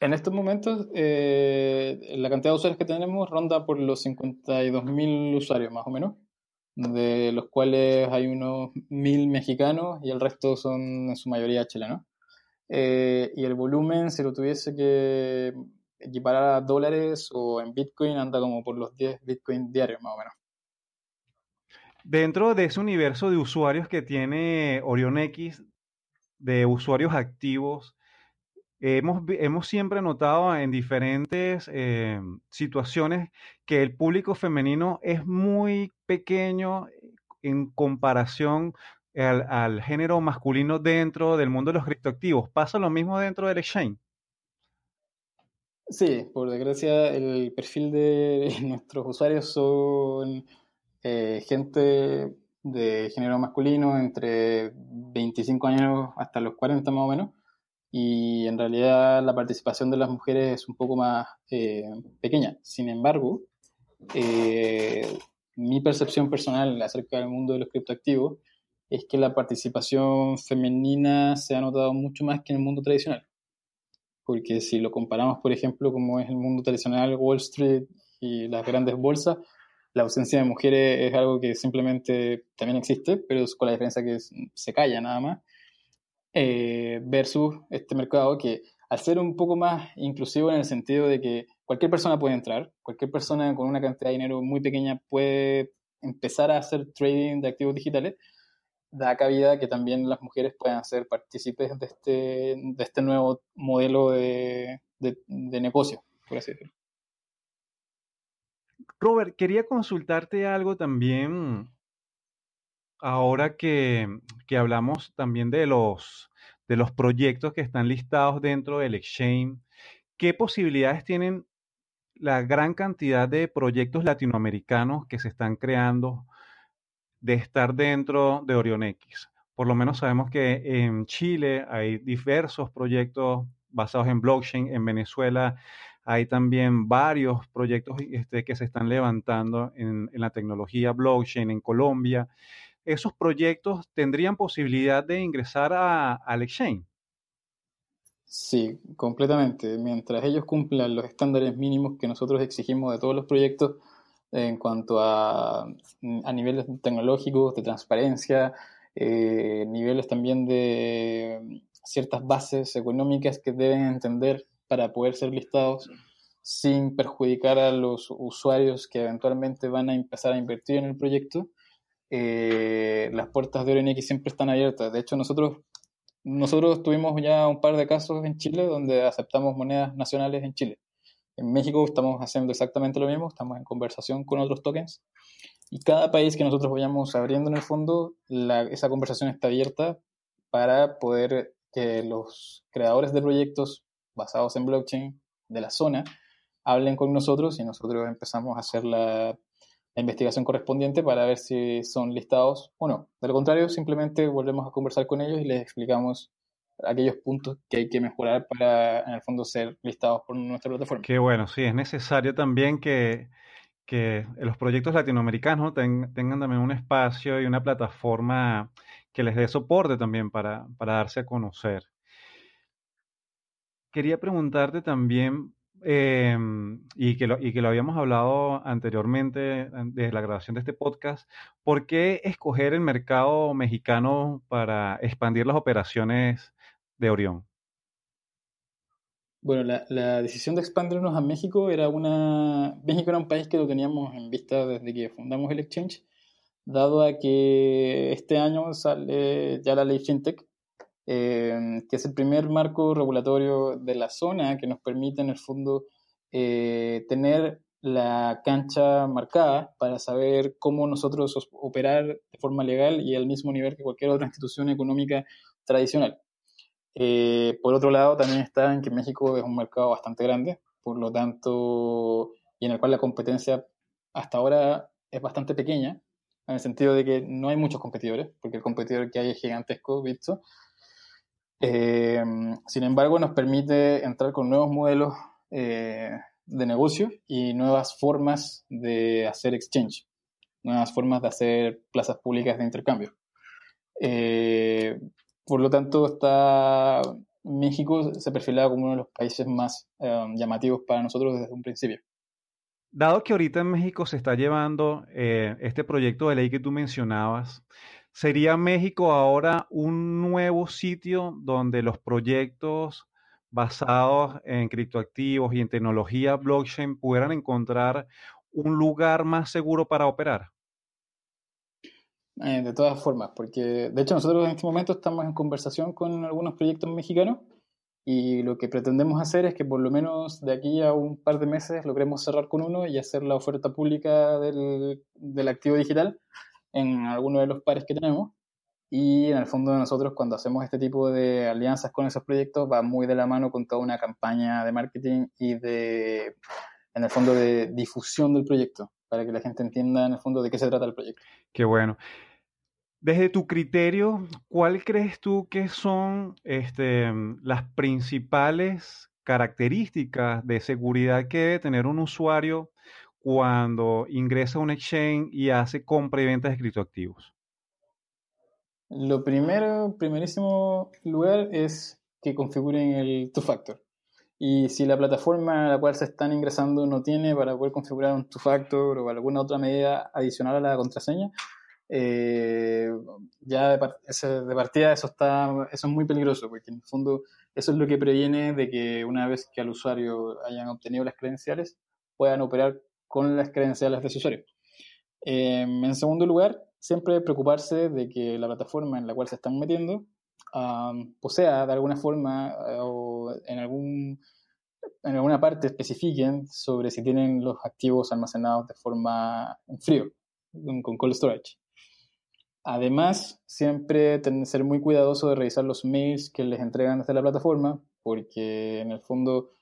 En 0.00 0.12
estos 0.12 0.32
momentos, 0.32 0.88
eh, 0.94 2.14
la 2.16 2.30
cantidad 2.30 2.52
de 2.52 2.56
usuarios 2.56 2.78
que 2.78 2.84
tenemos 2.84 3.28
ronda 3.28 3.66
por 3.66 3.80
los 3.80 4.04
52.000 4.04 5.36
usuarios, 5.36 5.72
más 5.72 5.86
o 5.86 5.90
menos, 5.90 6.14
de 6.76 7.32
los 7.32 7.48
cuales 7.48 8.08
hay 8.10 8.28
unos 8.28 8.70
1.000 8.90 9.28
mexicanos 9.28 9.98
y 10.04 10.10
el 10.10 10.20
resto 10.20 10.56
son 10.56 11.08
en 11.08 11.16
su 11.16 11.28
mayoría 11.28 11.66
chilenos. 11.66 12.02
Eh, 12.68 13.32
y 13.34 13.44
el 13.44 13.54
volumen, 13.54 14.10
si 14.10 14.22
lo 14.22 14.32
tuviese 14.32 14.76
que 14.76 15.52
equiparar 15.98 16.54
a 16.54 16.60
dólares 16.60 17.30
o 17.32 17.60
en 17.60 17.74
Bitcoin, 17.74 18.16
anda 18.18 18.38
como 18.38 18.62
por 18.62 18.78
los 18.78 18.94
10 18.96 19.20
Bitcoin 19.24 19.72
diarios, 19.72 20.00
más 20.00 20.14
o 20.14 20.18
menos. 20.18 20.37
Dentro 22.10 22.54
de 22.54 22.64
ese 22.64 22.80
universo 22.80 23.30
de 23.30 23.36
usuarios 23.36 23.86
que 23.86 24.00
tiene 24.00 24.80
Orion 24.82 25.18
X, 25.18 25.62
de 26.38 26.64
usuarios 26.64 27.12
activos, 27.12 27.98
hemos, 28.80 29.68
siempre 29.68 30.00
notado 30.00 30.56
en 30.56 30.70
diferentes 30.70 31.68
eh, 31.70 32.18
situaciones 32.48 33.28
que 33.66 33.82
el 33.82 33.94
público 33.94 34.34
femenino 34.34 35.00
es 35.02 35.26
muy 35.26 35.92
pequeño 36.06 36.86
en 37.42 37.68
comparación 37.72 38.72
al, 39.14 39.42
al, 39.42 39.82
género 39.82 40.18
masculino 40.22 40.78
dentro 40.78 41.36
del 41.36 41.50
mundo 41.50 41.72
de 41.72 41.78
los 41.78 41.84
criptoactivos. 41.84 42.48
¿Pasa 42.48 42.78
lo 42.78 42.88
mismo 42.88 43.18
dentro 43.18 43.48
del 43.48 43.58
exchange? 43.58 43.98
Sí, 45.90 46.26
por 46.32 46.48
desgracia 46.48 47.14
el 47.14 47.52
perfil 47.54 47.90
de 47.90 48.56
nuestros 48.62 49.06
usuarios 49.08 49.52
son 49.52 50.46
eh, 51.02 51.44
gente 51.48 52.36
de 52.62 53.10
género 53.14 53.38
masculino 53.38 53.98
entre 53.98 54.72
25 54.74 55.66
años 55.66 56.10
hasta 56.16 56.40
los 56.40 56.54
40 56.56 56.90
más 56.90 57.04
o 57.04 57.08
menos, 57.08 57.30
y 57.90 58.46
en 58.46 58.58
realidad 58.58 59.22
la 59.24 59.34
participación 59.34 59.90
de 59.90 59.96
las 59.96 60.10
mujeres 60.10 60.60
es 60.60 60.68
un 60.68 60.76
poco 60.76 60.96
más 60.96 61.26
eh, 61.50 61.84
pequeña. 62.20 62.58
Sin 62.62 62.88
embargo, 62.88 63.42
eh, 64.14 65.06
mi 65.56 65.80
percepción 65.80 66.28
personal 66.30 66.80
acerca 66.82 67.18
del 67.18 67.28
mundo 67.28 67.54
de 67.54 67.60
los 67.60 67.68
criptoactivos 67.68 68.38
es 68.90 69.06
que 69.08 69.18
la 69.18 69.34
participación 69.34 70.38
femenina 70.38 71.36
se 71.36 71.54
ha 71.54 71.60
notado 71.60 71.92
mucho 71.92 72.24
más 72.24 72.42
que 72.42 72.52
en 72.52 72.58
el 72.58 72.64
mundo 72.64 72.82
tradicional. 72.82 73.26
Porque 74.24 74.60
si 74.60 74.78
lo 74.78 74.90
comparamos, 74.90 75.38
por 75.42 75.52
ejemplo, 75.52 75.92
como 75.92 76.20
es 76.20 76.28
el 76.28 76.36
mundo 76.36 76.62
tradicional, 76.62 77.16
Wall 77.16 77.38
Street 77.38 77.84
y 78.20 78.48
las 78.48 78.66
grandes 78.66 78.96
bolsas, 78.96 79.38
la 79.98 80.04
ausencia 80.04 80.38
de 80.38 80.44
mujeres 80.44 81.10
es 81.10 81.14
algo 81.14 81.40
que 81.40 81.56
simplemente 81.56 82.44
también 82.56 82.76
existe, 82.78 83.16
pero 83.16 83.44
con 83.58 83.66
la 83.66 83.72
diferencia 83.72 84.04
que 84.04 84.18
se 84.54 84.72
calla 84.72 85.00
nada 85.00 85.18
más, 85.18 85.38
eh, 86.32 87.00
versus 87.02 87.56
este 87.68 87.96
mercado 87.96 88.38
que 88.38 88.62
al 88.90 89.00
ser 89.00 89.18
un 89.18 89.34
poco 89.34 89.56
más 89.56 89.90
inclusivo 89.96 90.50
en 90.50 90.58
el 90.58 90.64
sentido 90.64 91.08
de 91.08 91.20
que 91.20 91.46
cualquier 91.64 91.90
persona 91.90 92.16
puede 92.16 92.34
entrar, 92.34 92.72
cualquier 92.82 93.10
persona 93.10 93.52
con 93.56 93.68
una 93.68 93.80
cantidad 93.80 94.10
de 94.10 94.18
dinero 94.18 94.40
muy 94.40 94.60
pequeña 94.60 95.02
puede 95.08 95.72
empezar 96.00 96.52
a 96.52 96.58
hacer 96.58 96.92
trading 96.92 97.40
de 97.40 97.48
activos 97.48 97.74
digitales, 97.74 98.14
da 98.92 99.16
cabida 99.16 99.58
que 99.58 99.66
también 99.66 100.08
las 100.08 100.22
mujeres 100.22 100.54
puedan 100.56 100.84
ser 100.84 101.08
partícipes 101.08 101.76
de 101.76 101.86
este, 101.86 102.10
de 102.56 102.84
este 102.84 103.02
nuevo 103.02 103.40
modelo 103.56 104.10
de, 104.12 104.80
de, 105.00 105.18
de 105.26 105.60
negocio, 105.60 106.04
por 106.28 106.38
así 106.38 106.52
decirlo. 106.52 106.77
Robert, 109.00 109.36
quería 109.36 109.64
consultarte 109.64 110.46
algo 110.46 110.76
también, 110.76 111.70
ahora 112.98 113.56
que, 113.56 114.08
que 114.46 114.56
hablamos 114.56 115.14
también 115.14 115.50
de 115.50 115.66
los, 115.66 116.30
de 116.66 116.76
los 116.76 116.90
proyectos 116.90 117.52
que 117.52 117.60
están 117.60 117.86
listados 117.86 118.42
dentro 118.42 118.80
del 118.80 118.94
exchange. 118.94 119.58
¿Qué 120.16 120.34
posibilidades 120.34 121.04
tienen 121.04 121.46
la 122.14 122.42
gran 122.42 122.74
cantidad 122.74 123.28
de 123.28 123.46
proyectos 123.46 124.02
latinoamericanos 124.02 125.06
que 125.06 125.20
se 125.20 125.28
están 125.28 125.54
creando 125.54 126.26
de 127.20 127.34
estar 127.34 127.74
dentro 127.74 128.42
de 128.46 128.56
OrionX? 128.56 129.30
Por 129.54 129.68
lo 129.68 129.76
menos 129.76 129.98
sabemos 129.98 130.28
que 130.28 130.84
en 130.84 131.06
Chile 131.06 131.64
hay 131.68 131.98
diversos 131.98 132.70
proyectos 132.70 133.46
basados 133.70 134.08
en 134.08 134.20
blockchain, 134.20 134.74
en 134.74 134.84
Venezuela 134.84 135.56
hay 136.10 136.24
también 136.24 136.88
varios 136.88 137.46
proyectos 137.48 137.98
este, 138.10 138.42
que 138.42 138.56
se 138.56 138.64
están 138.64 138.88
levantando 138.88 139.72
en, 139.76 140.08
la 140.14 140.30
tecnología 140.30 140.92
blockchain 140.92 141.50
en 141.50 141.60
Colombia. 141.60 142.28
¿Esos 142.82 143.12
proyectos 143.12 143.86
tendrían 143.92 144.34
posibilidad 144.34 145.04
de 145.04 145.20
ingresar 145.20 145.74
a, 145.74 146.14
al 146.14 146.40
exchange? 146.40 146.86
Sí, 148.24 148.80
completamente. 148.96 149.76
Mientras 149.76 150.24
ellos 150.24 150.46
cumplan 150.46 150.96
los 150.96 151.04
estándares 151.04 151.54
mínimos 151.58 151.98
que 151.98 152.08
nosotros 152.08 152.40
exigimos 152.40 152.90
de 152.94 152.98
todos 152.98 153.14
los 153.14 153.26
proyectos 153.26 153.76
en 154.32 154.56
cuanto 154.56 155.00
a, 155.00 155.64
a 156.24 156.32
niveles 156.32 156.64
tecnológicos, 156.80 157.54
de 157.54 157.60
transparencia, 157.60 158.54
eh, 158.94 159.66
niveles 159.68 160.08
también 160.08 160.46
de 160.46 161.60
ciertas 161.84 162.26
bases 162.26 162.74
económicas 162.76 163.38
que 163.38 163.52
deben 163.52 163.82
entender 163.82 164.46
para 164.68 164.92
poder 164.92 165.14
ser 165.14 165.30
listados 165.30 165.90
sin 166.42 166.96
perjudicar 166.96 167.58
a 167.58 167.72
los 167.72 168.06
usuarios 168.10 168.86
que 168.88 169.02
eventualmente 169.02 169.68
van 169.68 169.90
a 169.90 169.94
empezar 169.94 170.32
a 170.32 170.38
invertir 170.38 170.76
en 170.76 170.86
el 170.86 170.96
proyecto, 170.96 171.48
eh, 172.10 173.10
las 173.12 173.28
puertas 173.28 173.66
de 173.66 173.72
OrenX 173.72 174.06
siempre 174.06 174.30
están 174.30 174.48
abiertas. 174.48 174.92
De 174.92 175.00
hecho, 175.00 175.16
nosotros, 175.16 175.58
nosotros 176.24 176.82
tuvimos 176.82 177.20
ya 177.20 177.46
un 177.48 177.60
par 177.60 177.76
de 177.76 177.86
casos 177.86 178.24
en 178.24 178.38
Chile 178.38 178.64
donde 178.64 179.02
aceptamos 179.02 179.56
monedas 179.56 179.94
nacionales 179.94 180.42
en 180.42 180.54
Chile. 180.54 180.78
En 181.36 181.52
México 181.52 181.84
estamos 181.84 182.18
haciendo 182.20 182.50
exactamente 182.50 182.98
lo 182.98 183.06
mismo, 183.06 183.28
estamos 183.28 183.58
en 183.58 183.64
conversación 183.64 184.24
con 184.24 184.40
otros 184.40 184.62
tokens. 184.62 185.02
Y 185.70 185.80
cada 185.80 186.10
país 186.10 186.36
que 186.36 186.44
nosotros 186.44 186.72
vayamos 186.72 187.14
abriendo 187.14 187.50
en 187.50 187.56
el 187.56 187.62
fondo, 187.62 188.14
esa 188.70 188.88
conversación 188.88 189.28
está 189.28 189.48
abierta 189.48 189.98
para 190.50 190.98
poder 190.98 191.54
que 191.72 192.02
los 192.02 192.64
creadores 192.70 193.12
de 193.12 193.20
proyectos 193.20 193.84
basados 194.18 194.54
en 194.56 194.66
blockchain 194.66 195.18
de 195.48 195.60
la 195.62 195.70
zona 195.70 196.04
hablen 196.68 196.96
con 196.96 197.14
nosotros 197.14 197.58
y 197.58 197.64
nosotros 197.64 198.06
empezamos 198.06 198.56
a 198.56 198.60
hacer 198.60 198.84
la, 198.84 199.34
investigación 199.96 200.44
correspondiente 200.44 201.02
para 201.02 201.26
ver 201.26 201.38
si 201.38 201.82
son 201.82 202.14
listados 202.14 202.70
o 202.78 202.86
no. 202.86 203.08
De 203.20 203.26
lo 203.26 203.34
contrario, 203.34 203.68
simplemente 203.68 204.28
volvemos 204.28 204.64
a 204.64 204.70
conversar 204.70 205.08
con 205.08 205.20
ellos 205.20 205.40
y 205.40 205.44
les 205.44 205.60
explicamos 205.60 206.30
aquellos 206.84 207.16
puntos 207.16 207.58
que 207.68 207.78
hay 207.78 207.88
que 207.88 208.00
mejorar 208.00 208.46
para, 208.46 209.00
en 209.00 209.14
el 209.14 209.22
fondo, 209.22 209.44
ser 209.44 209.76
listados 209.82 210.22
por 210.24 210.36
nuestra 210.36 210.70
plataforma. 210.70 211.02
Qué 211.02 211.18
bueno, 211.18 211.48
sí, 211.48 211.64
es 211.64 211.74
necesario 211.74 212.32
también 212.32 212.78
que, 212.78 213.28
que 213.86 214.24
los 214.36 214.56
proyectos 214.56 214.94
latinoamericanos 214.94 215.74
tengan 215.74 216.38
también 216.38 216.60
un 216.60 216.70
espacio 216.70 217.40
y 217.40 217.46
una 217.46 217.64
plataforma 217.64 218.70
que 219.12 219.24
les 219.24 219.34
dé 219.34 219.48
soporte 219.48 219.96
también 219.96 220.30
para, 220.30 220.68
para 220.76 220.92
darse 220.92 221.18
a 221.18 221.26
conocer 221.26 221.82
quería 223.92 224.18
preguntarte 224.20 224.82
también, 224.82 225.54
em, 225.82 226.80
y, 226.96 227.16
que 227.16 227.26
lo, 227.26 227.38
y 227.40 227.52
que 227.52 227.62
lo 227.62 227.68
habíamos 227.68 227.96
hablado 227.96 228.66
anteriormente 228.66 229.70
desde 229.86 230.12
la 230.12 230.20
grabación 230.20 230.54
de 230.54 230.60
este 230.60 230.72
podcast, 230.72 231.30
¿por 231.62 231.86
qué 231.86 232.20
escoger 232.24 232.74
el 232.74 232.80
mercado 232.80 233.54
mexicano 233.54 234.42
para 234.48 234.98
expandir 235.02 235.46
las 235.46 235.56
operaciones 235.56 236.52
de 236.98 237.10
Orión? 237.10 237.44
Bueno, 239.40 239.62
la, 239.62 239.84
la, 239.88 240.20
decisión 240.20 240.56
de 240.56 240.62
expandirnos 240.62 241.16
a 241.16 241.20
México 241.20 241.70
era 241.70 241.88
una... 241.88 242.76
México 242.84 243.10
era 243.10 243.18
un 243.18 243.28
país 243.28 243.46
que 243.46 243.56
lo 243.56 243.68
teníamos 243.68 244.14
en 244.14 244.30
vista 244.30 244.66
desde 244.66 244.92
que 244.92 245.10
fundamos 245.10 245.50
el 245.52 245.60
exchange, 245.60 246.02
dado 246.64 247.02
a 247.02 247.18
que 247.18 248.12
este 248.12 248.36
año 248.36 248.74
sale 248.74 249.62
ya 249.62 249.74
la 249.74 249.84
ley 249.84 250.00
FinTech, 250.00 250.47
eh, 251.10 251.82
que 251.88 251.96
es 251.96 252.04
el 252.04 252.12
primer 252.12 252.50
marco 252.50 252.92
regulatorio 252.92 253.78
de 253.78 253.94
la 253.94 254.10
zona 254.10 254.58
que 254.58 254.66
nos 254.66 254.78
permite 254.80 255.22
en 255.22 255.30
el 255.30 255.38
fondo 255.38 255.84
eh, 256.32 257.06
tener 257.08 257.62
la 257.80 258.42
cancha 258.44 259.06
marcada 259.06 259.74
para 259.78 259.98
saber 259.98 260.56
cómo 260.58 260.86
nosotros 260.86 261.48
operar 261.50 262.04
de 262.04 262.38
forma 262.38 262.62
legal 262.62 263.00
y 263.00 263.16
al 263.16 263.26
mismo 263.26 263.52
nivel 263.52 263.74
que 263.74 263.84
cualquier 263.84 264.10
otra 264.10 264.26
institución 264.26 264.68
económica 264.68 265.24
tradicional. 265.64 266.20
Eh, 266.94 267.58
por 267.62 267.72
otro 267.72 267.90
lado, 267.90 268.18
también 268.18 268.40
está 268.40 268.74
en 268.74 268.82
que 268.82 268.90
México 268.90 269.38
es 269.38 269.42
un 269.42 269.56
mercado 269.56 269.88
bastante 269.88 270.24
grande, 270.24 270.60
por 270.82 270.98
lo 270.98 271.10
tanto, 271.10 272.32
y 272.58 272.66
en 272.66 272.72
el 272.72 272.80
cual 272.80 272.90
la 272.90 272.98
competencia 272.98 273.64
hasta 274.12 274.36
ahora 274.36 274.90
es 275.10 275.22
bastante 275.22 275.54
pequeña, 275.54 276.02
en 276.46 276.54
el 276.54 276.60
sentido 276.60 276.92
de 276.92 277.06
que 277.06 277.24
no 277.26 277.48
hay 277.48 277.56
muchos 277.56 277.80
competidores, 277.80 278.28
porque 278.42 278.58
el 278.58 278.62
competidor 278.62 279.10
que 279.10 279.20
hay 279.20 279.30
es 279.30 279.40
gigantesco, 279.40 280.02
visto, 280.02 280.42
eh, 281.60 282.22
sin 282.66 282.82
embargo, 282.84 283.18
nos 283.18 283.32
permite 283.32 284.04
entrar 284.04 284.32
con 284.32 284.48
nuevos 284.48 284.70
modelos 284.70 285.14
eh, 285.50 286.10
de 286.46 286.66
negocio 286.66 287.10
y 287.26 287.54
nuevas 287.54 287.98
formas 287.98 288.64
de 288.68 289.26
hacer 289.26 289.54
exchange, 289.54 290.06
nuevas 290.62 290.92
formas 290.94 291.22
de 291.22 291.28
hacer 291.28 291.80
plazas 291.92 292.18
públicas 292.18 292.58
de 292.58 292.64
intercambio. 292.64 293.14
Eh, 294.00 295.00
por 295.44 295.60
lo 295.60 295.68
tanto, 295.68 296.06
está 296.06 297.02
México 297.42 298.14
se 298.14 298.30
perfilaba 298.30 298.70
como 298.70 298.84
uno 298.84 298.90
de 298.92 298.98
los 298.98 299.08
países 299.08 299.46
más 299.46 299.88
llamativos 299.98 300.82
para 300.86 301.02
nosotros 301.02 301.40
desde 301.40 301.52
un 301.52 301.62
principio. 301.62 301.98
Dado 302.90 303.22
que 303.22 303.32
ahorita 303.32 303.60
en 303.60 303.70
México 303.70 304.06
se 304.06 304.16
está 304.16 304.34
llevando 304.34 305.04
este 305.12 305.84
proyecto 305.84 306.28
de 306.28 306.36
ley 306.36 306.50
que 306.50 306.60
tú 306.60 306.70
mencionabas, 306.70 307.64
¿Sería 308.20 308.56
México 308.56 309.12
ahora 309.12 309.68
un 309.70 310.20
nuevo 310.20 310.66
sitio 310.66 311.38
donde 311.40 311.82
los 311.82 311.98
proyectos 311.98 313.06
basados 313.48 314.40
en 314.44 314.68
criptoactivos 314.68 315.54
y 315.54 315.60
en 315.60 315.68
tecnología 315.68 316.34
blockchain 316.34 316.98
pudieran 316.98 317.30
encontrar 317.30 318.08
un 318.50 318.74
lugar 318.74 319.24
más 319.24 319.52
seguro 319.52 319.86
para 319.86 320.08
operar? 320.08 320.48
Eh, 322.42 322.62
de 322.64 322.72
todas 322.72 323.00
formas, 323.00 323.30
porque 323.36 323.60
de 323.62 324.02
hecho 324.02 324.16
nosotros 324.16 324.46
en 324.46 324.50
este 324.50 324.66
momento 324.66 324.94
estamos 324.94 325.24
en 325.24 325.32
conversación 325.32 325.92
con 325.92 326.24
algunos 326.24 326.54
proyectos 326.54 326.90
mexicanos 326.90 327.38
y 328.04 328.42
lo 328.42 328.58
que 328.58 328.68
pretendemos 328.68 329.22
hacer 329.22 329.44
es 329.44 329.54
que 329.54 329.64
por 329.64 329.78
lo 329.78 329.92
menos 329.92 330.40
de 330.40 330.54
aquí 330.54 330.82
a 330.82 330.92
un 330.92 331.22
par 331.22 331.38
de 331.38 331.46
meses 331.46 331.84
logremos 331.84 332.24
cerrar 332.24 332.48
con 332.48 332.62
uno 332.62 332.84
y 332.84 332.98
hacer 332.98 333.22
la 333.22 333.36
oferta 333.36 333.72
pública 333.72 334.40
del, 334.40 335.04
del 335.14 335.46
activo 335.46 335.76
digital 335.76 336.18
en 336.72 337.06
alguno 337.06 337.40
de 337.40 337.46
los 337.46 337.62
pares 337.62 337.84
que 337.86 337.94
tenemos. 337.94 338.32
Y 338.90 339.26
en 339.26 339.36
el 339.36 339.46
fondo 339.46 339.72
de 339.72 339.78
nosotros 339.78 340.14
cuando 340.14 340.36
hacemos 340.36 340.64
este 340.64 340.78
tipo 340.78 341.10
de 341.10 341.46
alianzas 341.46 341.92
con 341.92 342.06
esos 342.06 342.24
proyectos 342.24 342.68
va 342.70 342.80
muy 342.80 343.06
de 343.06 343.14
la 343.14 343.26
mano 343.26 343.50
con 343.50 343.66
toda 343.66 343.82
una 343.82 343.98
campaña 343.98 344.64
de 344.64 344.72
marketing 344.72 345.26
y 345.38 345.54
de, 345.56 346.36
en 346.94 347.04
el 347.04 347.10
fondo, 347.10 347.34
de 347.34 347.66
difusión 347.66 348.32
del 348.32 348.44
proyecto, 348.44 348.90
para 349.08 349.26
que 349.26 349.32
la 349.32 349.40
gente 349.40 349.62
entienda 349.62 350.06
en 350.06 350.14
el 350.14 350.18
fondo 350.18 350.42
de 350.42 350.50
qué 350.50 350.58
se 350.58 350.68
trata 350.68 350.86
el 350.86 350.94
proyecto. 350.94 351.22
Qué 351.52 351.64
bueno. 351.64 351.98
Desde 353.00 353.28
tu 353.28 353.46
criterio, 353.46 354.26
¿cuál 354.48 354.82
crees 354.82 355.20
tú 355.20 355.46
que 355.48 355.68
son 355.68 356.34
este, 356.42 357.12
las 357.42 357.62
principales 357.74 359.10
características 359.22 360.44
de 360.46 360.58
seguridad 360.60 361.28
que 361.28 361.38
debe 361.38 361.58
tener 361.58 361.86
un 361.86 361.98
usuario 361.98 362.70
cuando 363.28 364.06
ingresa 364.08 364.58
a 364.58 364.62
un 364.62 364.70
exchange 364.70 365.28
y 365.32 365.50
hace 365.50 365.84
compra 365.84 366.22
y 366.22 366.24
venta 366.24 366.48
de 366.48 366.56
criptoactivos? 366.56 367.34
Lo 368.88 369.22
primero, 369.22 369.96
primerísimo 369.98 370.90
lugar 371.04 371.50
es 371.52 372.00
que 372.22 372.34
configuren 372.34 372.94
el 372.94 373.30
two-factor. 373.34 373.82
Y 374.38 374.70
si 374.70 374.86
la 374.86 374.96
plataforma 374.96 375.66
a 375.66 375.68
la 375.68 375.78
cual 375.78 375.94
se 375.94 376.06
están 376.06 376.32
ingresando 376.32 376.86
no 376.86 377.02
tiene 377.02 377.36
para 377.36 377.54
poder 377.54 377.70
configurar 377.70 378.14
un 378.14 378.30
two-factor 378.30 378.96
o 378.96 379.10
alguna 379.10 379.42
otra 379.42 379.58
medida 379.58 380.10
adicional 380.14 380.56
a 380.56 380.60
la 380.60 380.76
contraseña, 380.78 381.30
eh, 381.90 382.90
ya 383.40 383.76
de, 383.76 384.54
partida 384.54 384.94
eso, 384.94 385.06
está, 385.06 385.68
eso 385.70 385.86
es 385.86 385.92
muy 385.92 386.06
peligroso, 386.06 386.48
porque 386.48 386.70
en 386.70 386.76
el 386.76 386.82
fondo 386.82 387.24
Eso 387.54 387.72
es 387.72 387.76
lo 387.76 387.86
que 387.86 387.98
previene 387.98 388.54
de 388.54 388.70
que 388.70 389.04
una 389.04 389.28
vez 389.28 389.50
que 389.52 389.60
al 389.60 389.68
usuario 389.68 390.42
hayan 390.46 390.68
obtenido 390.68 391.04
las 391.04 391.14
credenciales, 391.14 391.76
puedan 392.16 392.40
operar 392.40 392.80
con 393.08 393.36
las 393.36 393.50
credenciales 393.50 394.00
de 394.00 394.06
ese 394.06 394.18
usuario. 394.18 394.44
Em, 395.22 395.84
en 395.84 395.94
segundo 395.94 396.26
lugar, 396.26 396.62
siempre 396.78 397.20
preocuparse 397.20 397.88
de 397.88 398.08
que 398.08 398.38
la 398.38 398.46
plataforma 398.46 398.98
en 398.98 399.06
la 399.06 399.14
cual 399.14 399.28
se 399.28 399.34
están 399.34 399.58
metiendo 399.58 400.06
posea 401.20 401.66
de 401.66 401.72
alguna 401.72 401.96
forma 401.96 402.54
eh, 402.68 402.78
o 402.80 403.34
en, 403.46 403.58
algún, 403.58 404.20
en 405.02 405.16
alguna 405.16 405.40
parte 405.40 405.66
especifiquen 405.66 406.46
sobre 406.46 406.90
si 406.90 407.02
tienen 407.02 407.44
los 407.44 407.56
activos 407.64 408.12
almacenados 408.12 408.66
de 408.66 408.74
forma 408.74 409.58
en 409.66 409.80
frío, 409.80 410.04
con 410.82 410.96
cold 410.96 411.14
storage. 411.14 411.58
Además, 412.64 413.40
siempre 413.46 414.18
tener, 414.18 414.46
ser 414.46 414.64
muy 414.64 414.80
cuidadoso 414.80 415.28
de 415.28 415.36
revisar 415.36 415.64
los 415.64 415.84
mails 415.84 416.30
que 416.30 416.44
les 416.44 416.60
entregan 416.60 416.98
desde 416.98 417.14
la 417.14 417.22
plataforma, 417.22 417.80
porque 418.02 418.80
en 418.80 418.92
el 418.92 419.00
fondo 419.00 419.54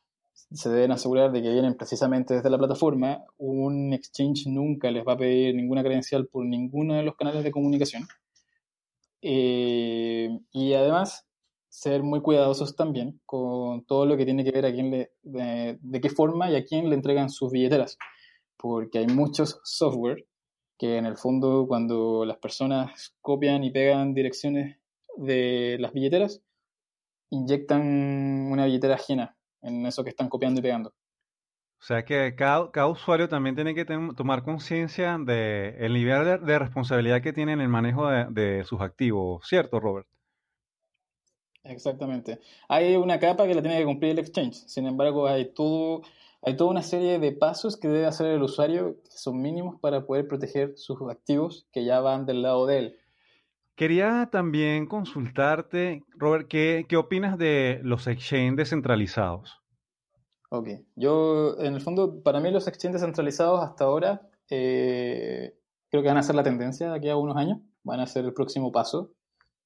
se 0.53 0.71
deben 0.71 0.93
asegurar 0.93 1.33
de 1.33 1.43
que 1.43 1.53
vienen 1.53 1.77
precisamente 1.77 2.35
desde 2.35 2.51
la 2.51 2.59
plataforma. 2.59 3.25
Un 3.39 3.93
exchange 3.93 4.47
nunca 4.47 4.91
les 4.91 5.05
va 5.07 5.15
a 5.15 5.19
pedir 5.19 5.55
ninguna 5.55 5.83
credencial 5.83 6.27
por 6.27 6.45
ninguno 6.45 6.95
de 6.95 7.03
los 7.03 7.17
canales 7.17 7.43
de 7.45 7.51
comunicación. 7.51 8.07
Eh, 9.23 10.39
y 10.53 10.75
además, 10.75 11.27
ser 11.69 12.03
muy 12.03 12.21
cuidadosos 12.21 12.77
también 12.77 13.21
con 13.27 13.85
todo 13.85 14.07
lo 14.07 14.17
que 14.17 14.25
tiene 14.25 14.45
que 14.45 14.53
ver 14.53 14.67
a 14.67 14.73
quién 14.73 14.91
le, 14.91 15.13
de, 15.23 15.79
de 15.81 16.01
qué 16.01 16.11
forma 16.11 16.51
y 16.51 16.57
a 16.57 16.65
quién 16.65 16.89
le 16.89 16.95
entregan 16.95 17.29
sus 17.29 17.51
billeteras, 17.51 17.99
porque 18.57 18.99
hay 18.99 19.07
muchos 19.09 19.61
software 19.65 20.27
que 20.79 20.97
en 20.99 21.07
el 21.07 21.17
fondo 21.17 21.67
cuando 21.67 22.25
las 22.25 22.39
personas 22.39 23.15
copian 23.21 23.65
y 23.65 23.71
pegan 23.71 24.15
direcciones 24.15 24.79
de 25.17 25.77
las 25.81 25.93
billeteras, 25.93 26.43
inyectan 27.31 27.83
una 28.51 28.67
billetera 28.67 28.95
ajena 28.95 29.36
en 29.63 29.87
eso 29.87 30.05
que 30.05 30.11
están 30.11 30.29
copiando 30.29 30.61
y 30.61 30.63
pegando. 30.63 30.91
O 31.79 31.85
sea 31.85 32.05
que 32.05 32.35
cada, 32.35 32.87
usuario 32.87 33.29
también 33.29 33.55
tiene 33.55 33.75
que 33.75 33.85
tomar 33.85 34.43
conciencia 34.43 35.19
del 35.19 35.75
el 35.79 35.93
nivel 35.93 36.45
de, 36.45 36.59
responsabilidad 36.59 37.21
que 37.21 37.33
tiene 37.33 37.53
en 37.53 37.61
el 37.61 37.69
manejo 37.69 38.09
de, 38.09 38.27
de 38.31 38.65
sus 38.65 38.81
activos, 38.81 39.47
¿cierto, 39.47 39.79
Robert? 39.79 40.07
Exactamente. 41.65 42.41
Hay 42.69 42.97
una 42.97 43.19
capa 43.19 43.47
que 43.47 43.55
la 43.55 43.61
tiene 43.61 43.79
que 43.79 43.85
cumplir 43.85 44.13
el 44.13 44.21
exchange. 44.21 44.55
Sin 44.67 44.87
embargo, 44.87 45.27
hay 45.27 45.53
todo 45.53 46.03
hay 46.47 46.57
toda 46.57 46.71
una 46.71 46.83
serie 46.83 47.19
de 47.19 47.33
pasos 47.33 47.77
que 47.77 47.89
debe 47.89 48.07
hacer 48.07 48.29
el 48.29 48.43
usuario 48.43 49.03
que 49.03 49.19
son 49.19 49.43
mínimos 49.43 49.81
para 49.81 50.07
poder 50.07 50.29
proteger 50.29 50.75
sus 50.77 50.97
activos 51.11 51.67
que 51.73 51.85
ya 51.85 51.99
van 51.99 52.25
del 52.25 52.43
lado 52.43 52.67
de 52.67 52.79
él. 52.79 52.99
Quería 53.77 54.31
también 54.33 54.87
consultarte, 54.87 56.03
Robert, 56.17 56.49
¿qué, 56.49 56.87
qué 56.89 56.97
opinas 56.97 57.37
de 57.37 57.81
los 57.83 58.07
exchanges 58.07 58.57
descentralizados? 58.57 59.61
Ok, 60.49 60.69
yo 60.95 61.59
en 61.59 61.75
el 61.75 61.83
fondo, 61.83 62.23
para 62.23 62.41
mí 62.41 62.51
los 62.51 62.67
exchanges 62.69 63.03
descentralizados 63.03 63.63
hasta 63.63 63.85
ahora 63.85 64.31
eh, 64.49 65.55
creo 65.91 66.03
que 66.03 66.09
van 66.09 66.17
a 66.17 66.23
ser 66.23 66.37
la 66.37 66.43
tendencia 66.43 66.91
de 66.91 66.97
aquí 66.97 67.11
a 67.11 67.17
unos 67.17 67.37
años, 67.37 67.59
van 67.83 68.01
a 68.01 68.07
ser 68.07 68.25
el 68.25 68.33
próximo 68.33 68.73
paso, 68.73 69.13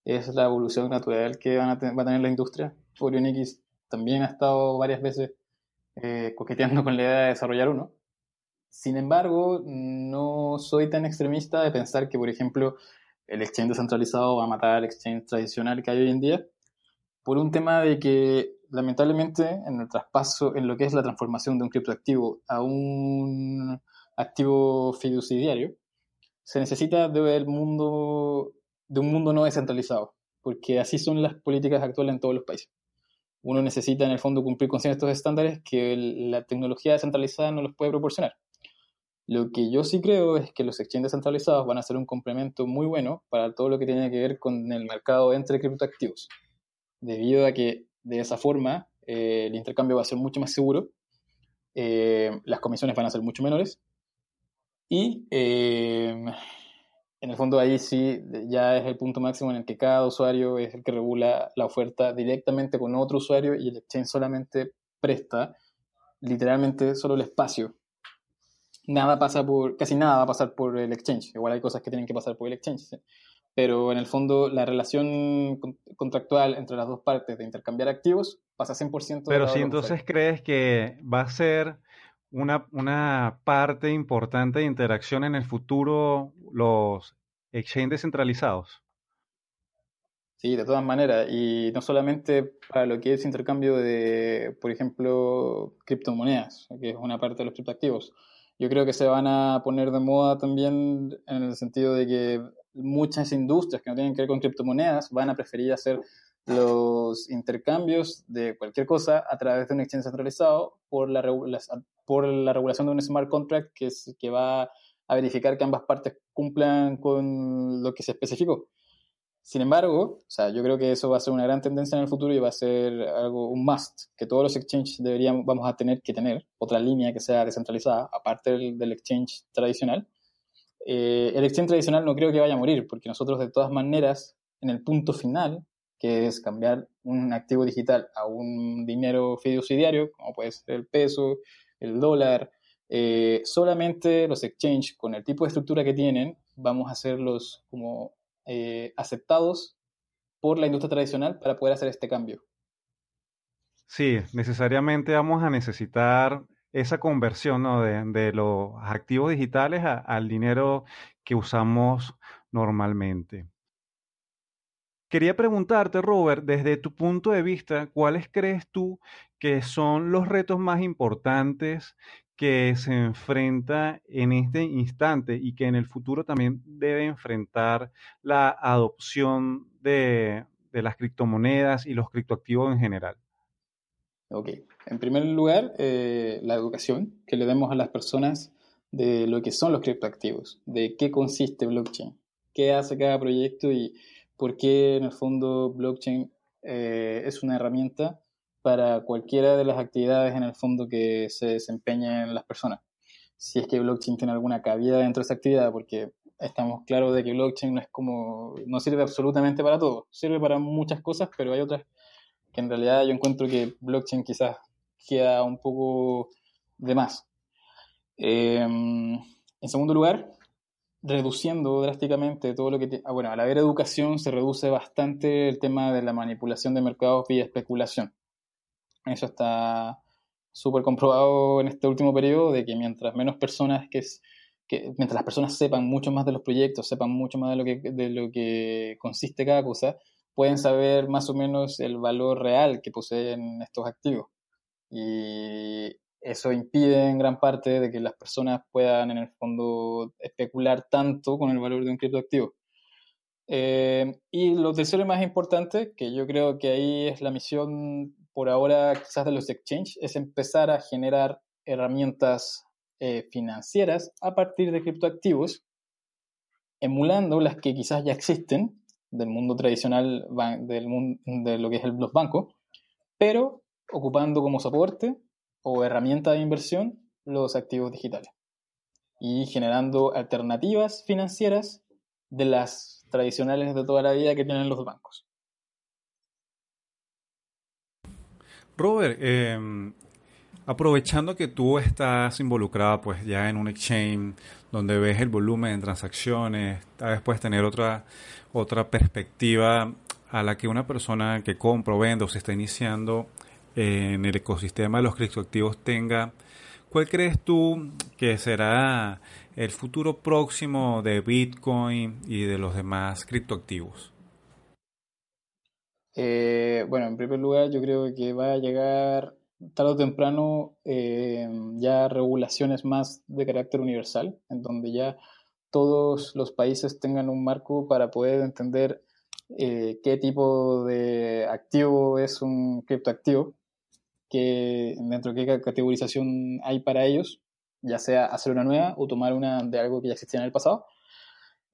es 0.04 0.26
la 0.34 0.44
evolución 0.44 0.90
natural 0.90 1.38
que 1.38 1.56
van 1.56 1.68
a 1.68 1.74
va 1.74 2.02
a 2.02 2.06
tener 2.06 2.20
la 2.20 2.28
industria. 2.28 2.74
OrionX 2.98 3.60
también 3.88 4.22
ha 4.22 4.26
estado 4.26 4.76
varias 4.76 5.02
veces 5.02 5.34
eh, 5.96 6.34
coqueteando 6.36 6.82
con 6.82 6.96
la 6.96 7.02
idea 7.02 7.20
de 7.20 7.28
desarrollar 7.28 7.68
uno. 7.68 7.92
Sin 8.70 8.96
embargo, 8.96 9.62
no 9.64 10.58
soy 10.58 10.88
tan 10.88 11.04
extremista 11.04 11.62
de 11.62 11.72
pensar 11.72 12.08
que, 12.08 12.18
por 12.18 12.28
ejemplo, 12.28 12.76
el 13.30 13.42
exchange 13.42 13.70
descentralizado 13.70 14.36
va 14.36 14.44
a 14.44 14.48
matar 14.48 14.76
al 14.76 14.84
exchange 14.84 15.26
tradicional 15.26 15.82
que 15.82 15.90
hay 15.90 16.02
hoy 16.02 16.10
en 16.10 16.20
día, 16.20 16.46
por 17.22 17.38
un 17.38 17.50
tema 17.50 17.80
de 17.80 17.98
que, 17.98 18.52
lamentablemente, 18.70 19.48
en 19.66 19.80
el 19.80 19.88
traspaso, 19.88 20.56
en 20.56 20.66
lo 20.66 20.76
que 20.76 20.84
es 20.84 20.92
la 20.92 21.02
transformación 21.02 21.58
de 21.58 21.64
un 21.64 21.70
criptoactivo 21.70 22.42
a 22.48 22.62
un 22.62 23.80
activo 24.16 24.92
fiduciario, 24.94 25.74
se 26.42 26.60
necesita 26.60 27.08
mundo, 27.46 28.52
de 28.88 29.00
un 29.00 29.12
mundo 29.12 29.32
no 29.32 29.44
descentralizado, 29.44 30.14
porque 30.42 30.80
así 30.80 30.98
son 30.98 31.22
las 31.22 31.34
políticas 31.34 31.82
actuales 31.82 32.14
en 32.14 32.20
todos 32.20 32.34
los 32.34 32.44
países 32.44 32.70
uno 33.42 33.62
necesita 33.62 34.04
en 34.04 34.10
el 34.10 34.18
fondo 34.18 34.42
cumplir 34.42 34.68
con 34.68 34.80
ciertos 34.80 35.10
estándares 35.10 35.60
que 35.64 35.96
la 35.96 36.44
tecnología 36.44 36.92
descentralizada 36.92 37.50
no 37.50 37.62
los 37.62 37.74
puede 37.74 37.90
proporcionar. 37.90 38.34
Lo 39.30 39.52
que 39.52 39.70
yo 39.70 39.84
sí 39.84 40.00
creo 40.00 40.36
es 40.38 40.52
que 40.52 40.64
los 40.64 40.80
exchanges 40.80 41.12
centralizados 41.12 41.64
van 41.64 41.78
a 41.78 41.84
ser 41.84 41.96
un 41.96 42.04
complemento 42.04 42.66
muy 42.66 42.84
bueno 42.84 43.22
para 43.28 43.54
todo 43.54 43.68
lo 43.68 43.78
que 43.78 43.86
tiene 43.86 44.10
que 44.10 44.18
ver 44.18 44.40
con 44.40 44.72
el 44.72 44.86
mercado 44.86 45.32
entre 45.32 45.60
criptoactivos, 45.60 46.28
debido 47.00 47.46
a 47.46 47.52
que 47.52 47.86
de 48.02 48.18
esa 48.18 48.36
forma 48.36 48.88
eh, 49.06 49.46
el 49.46 49.54
intercambio 49.54 49.94
va 49.94 50.02
a 50.02 50.04
ser 50.04 50.18
mucho 50.18 50.40
más 50.40 50.52
seguro, 50.52 50.88
eh, 51.76 52.40
las 52.44 52.58
comisiones 52.58 52.96
van 52.96 53.06
a 53.06 53.10
ser 53.10 53.22
mucho 53.22 53.44
menores 53.44 53.78
y 54.88 55.24
eh, 55.30 56.24
en 57.20 57.30
el 57.30 57.36
fondo 57.36 57.60
ahí 57.60 57.78
sí 57.78 58.24
ya 58.48 58.78
es 58.78 58.84
el 58.84 58.96
punto 58.96 59.20
máximo 59.20 59.52
en 59.52 59.58
el 59.58 59.64
que 59.64 59.76
cada 59.76 60.04
usuario 60.04 60.58
es 60.58 60.74
el 60.74 60.82
que 60.82 60.90
regula 60.90 61.52
la 61.54 61.66
oferta 61.66 62.12
directamente 62.12 62.80
con 62.80 62.96
otro 62.96 63.18
usuario 63.18 63.54
y 63.54 63.68
el 63.68 63.76
exchange 63.76 64.08
solamente 64.08 64.72
presta 64.98 65.54
literalmente 66.20 66.96
solo 66.96 67.14
el 67.14 67.20
espacio. 67.20 67.76
Nada 68.86 69.18
pasa 69.18 69.44
por, 69.44 69.76
casi 69.76 69.94
nada 69.94 70.16
va 70.16 70.22
a 70.22 70.26
pasar 70.26 70.54
por 70.54 70.78
el 70.78 70.92
exchange. 70.92 71.32
Igual 71.34 71.52
hay 71.52 71.60
cosas 71.60 71.82
que 71.82 71.90
tienen 71.90 72.06
que 72.06 72.14
pasar 72.14 72.36
por 72.36 72.48
el 72.48 72.54
exchange. 72.54 73.00
Pero 73.54 73.92
en 73.92 73.98
el 73.98 74.06
fondo 74.06 74.48
la 74.48 74.64
relación 74.64 75.60
contractual 75.96 76.54
entre 76.54 76.76
las 76.76 76.86
dos 76.86 77.00
partes 77.00 77.36
de 77.36 77.44
intercambiar 77.44 77.88
activos 77.88 78.40
pasa 78.56 78.74
100%. 78.74 79.24
Pero 79.26 79.48
si 79.48 79.60
entonces 79.60 80.02
crees 80.04 80.40
que 80.42 80.98
va 81.02 81.22
a 81.22 81.30
ser 81.30 81.76
una, 82.30 82.66
una 82.70 83.40
parte 83.44 83.90
importante 83.90 84.60
de 84.60 84.64
interacción 84.64 85.24
en 85.24 85.34
el 85.34 85.44
futuro 85.44 86.32
los 86.52 87.16
exchanges 87.52 87.90
descentralizados. 87.90 88.82
Sí, 90.36 90.56
de 90.56 90.64
todas 90.64 90.82
maneras, 90.82 91.28
y 91.30 91.70
no 91.74 91.82
solamente 91.82 92.54
para 92.70 92.86
lo 92.86 92.98
que 92.98 93.12
es 93.12 93.26
intercambio 93.26 93.76
de, 93.76 94.56
por 94.58 94.70
ejemplo, 94.70 95.74
criptomonedas, 95.84 96.66
que 96.80 96.90
es 96.90 96.96
una 96.96 97.18
parte 97.18 97.38
de 97.38 97.44
los 97.44 97.52
criptoactivos. 97.52 98.14
Yo 98.60 98.68
creo 98.68 98.84
que 98.84 98.92
se 98.92 99.06
van 99.06 99.26
a 99.26 99.62
poner 99.64 99.90
de 99.90 100.00
moda 100.00 100.36
también 100.36 101.18
en 101.26 101.42
el 101.42 101.56
sentido 101.56 101.94
de 101.94 102.06
que 102.06 102.42
muchas 102.74 103.32
industrias 103.32 103.80
que 103.80 103.88
no 103.88 103.96
tienen 103.96 104.14
que 104.14 104.20
ver 104.20 104.28
con 104.28 104.38
criptomonedas 104.38 105.08
van 105.10 105.30
a 105.30 105.34
preferir 105.34 105.72
hacer 105.72 105.98
los 106.44 107.30
intercambios 107.30 108.22
de 108.26 108.58
cualquier 108.58 108.84
cosa 108.84 109.24
a 109.26 109.38
través 109.38 109.66
de 109.66 109.72
un 109.72 109.80
exchange 109.80 110.04
centralizado 110.04 110.74
por 110.90 111.08
la, 111.08 111.22
por 112.04 112.26
la 112.26 112.52
regulación 112.52 112.86
de 112.86 112.92
un 112.92 113.00
smart 113.00 113.30
contract 113.30 113.72
que, 113.74 113.86
es, 113.86 114.14
que 114.18 114.28
va 114.28 114.64
a 114.64 115.14
verificar 115.14 115.56
que 115.56 115.64
ambas 115.64 115.84
partes 115.88 116.18
cumplan 116.34 116.98
con 116.98 117.82
lo 117.82 117.94
que 117.94 118.02
se 118.02 118.12
especificó. 118.12 118.68
Sin 119.42 119.62
embargo, 119.62 120.18
o 120.20 120.30
sea, 120.30 120.50
yo 120.50 120.62
creo 120.62 120.78
que 120.78 120.92
eso 120.92 121.10
va 121.10 121.16
a 121.16 121.20
ser 121.20 121.32
una 121.32 121.44
gran 121.44 121.60
tendencia 121.60 121.96
en 121.96 122.02
el 122.02 122.08
futuro 122.08 122.32
y 122.32 122.38
va 122.38 122.48
a 122.48 122.52
ser 122.52 122.92
algo, 123.02 123.48
un 123.48 123.64
must, 123.64 124.10
que 124.16 124.26
todos 124.26 124.42
los 124.42 124.56
exchanges 124.56 125.02
deberían, 125.02 125.44
vamos 125.44 125.68
a 125.68 125.76
tener 125.76 126.02
que 126.02 126.12
tener, 126.12 126.46
otra 126.58 126.78
línea 126.78 127.12
que 127.12 127.20
sea 127.20 127.44
descentralizada, 127.44 128.08
aparte 128.12 128.52
del, 128.52 128.92
exchange 128.92 129.42
tradicional. 129.52 130.06
Eh, 130.86 131.32
el 131.34 131.44
exchange 131.44 131.68
tradicional 131.68 132.04
no 132.04 132.14
creo 132.14 132.32
que 132.32 132.40
vaya 132.40 132.54
a 132.54 132.58
morir, 132.58 132.86
porque 132.86 133.08
nosotros 133.08 133.38
de 133.38 133.50
todas 133.50 133.70
maneras, 133.70 134.36
en 134.60 134.70
el 134.70 134.82
punto 134.82 135.12
final, 135.12 135.64
que 135.98 136.26
es 136.26 136.40
cambiar 136.40 136.88
un 137.02 137.32
activo 137.32 137.64
digital 137.64 138.08
a 138.14 138.26
un 138.26 138.86
dinero 138.86 139.36
fiduciario, 139.36 140.12
como 140.12 140.32
puede 140.32 140.52
ser 140.52 140.76
el 140.76 140.86
peso, 140.86 141.38
el 141.80 141.98
dólar, 141.98 142.50
eh, 142.88 143.42
solamente 143.44 144.26
los 144.26 144.42
exchanges 144.42 144.96
con 144.96 145.14
el 145.14 145.24
tipo 145.24 145.44
de 145.44 145.48
estructura 145.48 145.84
que 145.84 145.94
tienen 145.94 146.36
vamos 146.56 146.88
a 146.88 146.92
hacerlos 146.92 147.64
como 147.70 148.14
eh, 148.52 148.92
aceptados 148.96 149.78
por 150.40 150.58
la 150.58 150.66
industria 150.66 150.90
tradicional 150.90 151.38
para 151.38 151.56
poder 151.56 151.74
hacer 151.74 151.86
este 151.86 152.08
cambio. 152.08 152.42
Sí, 153.86 154.18
necesariamente 154.32 155.14
vamos 155.14 155.44
a 155.44 155.50
necesitar 155.50 156.42
esa 156.72 156.98
conversión 156.98 157.62
de, 158.12 158.32
los 158.32 158.72
activos 158.82 159.30
digitales 159.30 159.84
al 159.84 160.26
dinero 160.26 160.84
que 161.22 161.36
usamos 161.36 162.16
normalmente. 162.50 163.46
Quería 165.08 165.36
preguntarte, 165.36 166.02
Robert, 166.02 166.42
desde 166.44 166.76
tu 166.76 166.92
punto 166.92 167.30
de 167.30 167.42
vista, 167.42 167.86
¿cuáles 167.86 168.28
crees 168.28 168.68
tú 168.72 168.98
que 169.38 169.62
son 169.62 170.10
los 170.10 170.26
retos 170.26 170.58
más 170.58 170.80
importantes 170.80 171.94
que 172.40 172.74
se 172.74 172.94
enfrenta 172.94 174.00
en 174.08 174.32
este 174.32 174.62
instante 174.62 175.38
y 175.38 175.54
que 175.54 175.66
en 175.66 175.74
el 175.74 175.84
futuro 175.84 176.24
también 176.24 176.62
debe 176.64 177.04
enfrentar 177.04 177.92
la 178.22 178.48
adopción 178.48 179.68
de, 179.82 180.46
las 180.72 180.96
criptomonedas 180.96 181.84
y 181.84 181.92
los 181.92 182.08
criptoactivos 182.08 182.72
en 182.72 182.80
general? 182.80 183.16
Ok, 184.30 184.52
en 184.86 184.98
primer 184.98 185.26
lugar, 185.26 185.74
eh, 185.76 186.40
la 186.42 186.54
educación 186.54 187.12
que 187.26 187.36
le 187.36 187.44
demos 187.44 187.72
a 187.72 187.74
las 187.74 187.90
personas 187.90 188.50
de 188.90 189.26
lo 189.26 189.42
que 189.42 189.52
son 189.52 189.72
los 189.72 189.82
criptoactivos, 189.82 190.62
de 190.64 190.96
qué 190.96 191.10
consiste 191.10 191.66
blockchain, 191.66 192.16
qué 192.54 192.72
hace 192.72 192.96
cada 192.96 193.20
proyecto 193.20 193.70
y 193.70 193.92
por 194.38 194.56
qué 194.56 194.96
en 194.96 195.04
el 195.04 195.12
fondo 195.12 195.74
blockchain 195.74 196.32
es 196.62 197.42
una 197.42 197.56
herramienta 197.56 198.18
para 198.62 199.00
cualquiera 199.00 199.56
de 199.56 199.64
las 199.64 199.78
actividades 199.78 200.34
en 200.34 200.42
el 200.42 200.54
fondo 200.54 200.88
que 200.88 201.28
se 201.30 201.46
desempeñen 201.46 202.34
las 202.34 202.44
personas. 202.44 202.80
Si 203.36 203.58
es 203.58 203.66
que 203.66 203.80
blockchain 203.80 204.16
tiene 204.16 204.32
alguna 204.32 204.62
cabida 204.62 204.98
dentro 204.98 205.20
de 205.20 205.24
esa 205.24 205.34
actividad, 205.34 205.72
porque 205.72 206.12
estamos 206.38 206.82
claros 206.86 207.14
de 207.14 207.24
que 207.24 207.32
blockchain 207.32 207.74
no 207.74 207.80
es 207.80 207.88
como, 207.88 208.54
no 208.66 208.80
sirve 208.80 209.02
absolutamente 209.02 209.62
para 209.62 209.78
todo, 209.78 210.06
sirve 210.10 210.40
para 210.40 210.58
muchas 210.58 211.00
cosas, 211.00 211.30
pero 211.36 211.52
hay 211.52 211.60
otras 211.60 211.84
que 212.52 212.60
en 212.60 212.68
realidad 212.68 213.04
yo 213.04 213.10
encuentro 213.10 213.46
que 213.46 213.74
blockchain 213.80 214.24
quizás 214.24 214.56
queda 215.06 215.42
un 215.42 215.58
poco 215.58 216.28
de 216.78 216.94
más. 216.94 217.26
Em, 218.16 219.14
en 219.14 219.68
segundo 219.68 219.94
lugar, 219.94 220.32
reduciendo 221.02 221.80
drásticamente 221.82 222.54
todo 222.54 222.70
lo 222.70 222.78
que... 222.78 223.00
Ah, 223.04 223.12
bueno, 223.12 223.30
al 223.30 223.40
haber 223.40 223.58
educación 223.58 224.18
se 224.18 224.30
reduce 224.30 224.68
bastante 224.70 225.48
el 225.48 225.58
tema 225.58 225.92
de 225.92 226.02
la 226.02 226.12
manipulación 226.12 226.74
de 226.74 226.82
mercados 226.82 227.26
vía 227.28 227.44
especulación. 227.44 228.12
Eso 229.06 229.26
está 229.26 229.98
súper 230.52 230.82
comprobado 230.82 231.60
en 231.60 231.68
este 231.68 231.86
último 231.86 232.12
periodo 232.12 232.52
de 232.52 232.64
que 232.64 232.76
mientras 232.76 233.14
menos 233.14 233.36
personas 233.36 233.88
que, 233.90 234.00
que 234.68 234.92
mientras 234.98 235.14
las 235.14 235.24
personas 235.24 235.56
sepan 235.56 235.84
mucho 235.84 236.10
más 236.12 236.26
de 236.26 236.32
los 236.32 236.42
proyectos, 236.42 236.88
sepan 236.88 237.10
mucho 237.10 237.38
más 237.38 237.50
de 237.50 237.56
lo 237.56 237.64
que, 237.64 237.80
de 237.82 238.10
lo 238.10 238.30
que 238.30 238.96
consiste 238.98 239.46
cada 239.46 239.62
cosa, 239.64 239.96
pueden 240.34 240.58
saber 240.58 241.08
más 241.08 241.28
o 241.30 241.34
menos 241.34 241.80
el 241.80 241.98
valor 241.98 242.42
real 242.42 242.80
que 242.82 242.90
poseen 242.90 243.62
estos 243.62 243.86
activos. 243.86 244.26
Y 244.90 245.96
eso 246.20 246.52
impide 246.52 247.08
en 247.08 247.18
gran 247.18 247.38
parte 247.38 247.80
de 247.80 247.90
que 247.90 248.00
las 248.00 248.14
personas 248.14 248.62
puedan 248.70 249.10
en 249.10 249.18
el 249.18 249.28
fondo 249.38 250.12
especular 250.18 250.86
tanto 250.90 251.38
con 251.38 251.50
el 251.50 251.58
valor 251.58 251.84
de 251.84 251.90
un 251.90 251.96
criptoactivo. 251.96 252.54
Eh, 253.48 254.12
y 254.30 254.54
lo 254.54 254.72
tercero 254.72 255.02
y 255.02 255.06
más 255.06 255.22
importante, 255.22 255.92
que 255.96 256.14
yo 256.14 256.26
creo 256.26 256.58
que 256.58 256.68
ahí 256.68 257.08
es 257.08 257.20
la 257.20 257.30
misión 257.30 258.14
por 258.32 258.48
ahora 258.48 258.94
quizás 258.94 259.24
de 259.24 259.32
los 259.32 259.48
exchanges, 259.50 259.98
es 260.00 260.16
empezar 260.16 260.70
a 260.70 260.80
generar 260.80 261.40
herramientas 261.64 262.64
eh, 263.00 263.28
financieras 263.30 264.12
a 264.20 264.34
partir 264.34 264.72
de 264.72 264.82
criptoactivos, 264.82 265.64
emulando 266.80 267.40
las 267.40 267.56
que 267.56 267.74
quizás 267.74 268.04
ya 268.04 268.12
existen 268.12 268.82
del 269.10 269.28
mundo 269.28 269.56
tradicional 269.56 270.26
del 270.60 270.88
mundo, 270.88 271.20
de 271.26 271.58
lo 271.58 271.70
que 271.70 271.76
es 271.76 271.84
los 271.84 272.12
bancos, 272.12 272.54
pero 273.18 273.62
ocupando 273.92 274.40
como 274.42 274.60
soporte 274.60 275.16
o 275.62 275.84
herramienta 275.84 276.32
de 276.32 276.40
inversión 276.40 277.00
los 277.24 277.56
activos 277.56 277.92
digitales 277.92 278.30
y 279.20 279.46
generando 279.46 280.14
alternativas 280.14 281.04
financieras 281.06 281.82
de 282.30 282.46
las 282.46 283.06
tradicionales 283.10 283.74
de 283.74 283.84
toda 283.84 284.02
la 284.02 284.12
vida 284.12 284.34
que 284.34 284.44
tienen 284.44 284.68
los 284.68 284.84
bancos. 284.84 285.26
Robert, 288.80 289.18
em, 289.20 289.92
aprovechando 290.64 291.36
que 291.36 291.48
tú 291.48 291.78
estás 291.78 292.40
involucrado 292.40 293.02
pues 293.02 293.22
ya 293.26 293.50
en 293.50 293.58
un 293.58 293.68
exchange 293.68 294.34
donde 294.72 294.98
ves 294.98 295.20
el 295.20 295.28
volumen 295.28 295.76
de 295.76 295.82
transacciones, 295.82 296.82
tal 296.96 297.10
vez 297.10 297.20
puedes 297.20 297.42
tener 297.42 297.62
otra, 297.62 298.06
otra 298.54 298.88
perspectiva 298.88 299.92
a 300.30 300.42
la 300.42 300.56
que 300.56 300.66
una 300.66 300.86
persona 300.86 301.42
que 301.44 301.58
compra 301.58 301.94
o 301.94 301.98
vende 301.98 302.24
o 302.24 302.28
se 302.28 302.38
está 302.38 302.54
iniciando 302.54 303.28
en 303.76 304.24
el 304.24 304.36
ecosistema 304.36 304.96
de 304.96 305.04
los 305.04 305.14
criptoactivos 305.14 305.76
tenga, 305.84 306.32
¿cuál 306.88 307.06
crees 307.06 307.38
tú 307.38 307.90
que 308.16 308.38
será 308.38 309.20
el 309.56 309.70
futuro 309.72 310.16
próximo 310.16 311.02
de 311.02 311.20
Bitcoin 311.20 312.20
y 312.26 312.44
de 312.44 312.56
los 312.56 312.74
demás 312.74 313.26
criptoactivos? 313.26 314.10
Eh, 316.14 316.84
bueno, 316.88 317.06
en 317.06 317.16
primer 317.16 317.38
lugar, 317.38 317.70
yo 317.70 317.80
creo 317.80 318.14
que 318.14 318.32
va 318.32 318.52
a 318.52 318.58
llegar 318.58 319.34
tarde 319.74 319.90
o 319.92 319.96
temprano 319.96 320.76
eh, 320.84 321.48
ya 321.76 322.08
regulaciones 322.08 322.84
más 322.84 323.22
de 323.26 323.46
carácter 323.46 323.80
universal, 323.80 324.38
en 324.48 324.62
donde 324.62 324.92
ya 324.92 325.16
todos 325.70 326.34
los 326.34 326.52
países 326.52 326.98
tengan 326.98 327.28
un 327.28 327.44
marco 327.44 327.86
para 327.86 328.10
poder 328.10 328.40
entender 328.40 329.02
eh, 329.58 330.00
qué 330.02 330.16
tipo 330.16 330.84
de 330.84 331.46
activo 331.48 332.18
es 332.18 332.40
un 332.42 332.82
criptoactivo 332.82 333.54
que 334.28 334.94
dentro 334.98 335.32
de 335.32 335.44
qué 335.44 335.60
categorización 335.60 336.60
hay 336.62 336.80
para 336.80 337.04
ellos, 337.04 337.40
ya 337.82 337.98
sea 337.98 338.26
hacer 338.26 338.52
una 338.52 338.64
nueva 338.64 338.94
o 338.96 339.08
tomar 339.08 339.32
una 339.34 339.62
de 339.64 339.80
algo 339.80 340.00
que 340.00 340.08
ya 340.08 340.14
existía 340.14 340.40
en 340.40 340.46
el 340.46 340.52
pasado. 340.52 340.86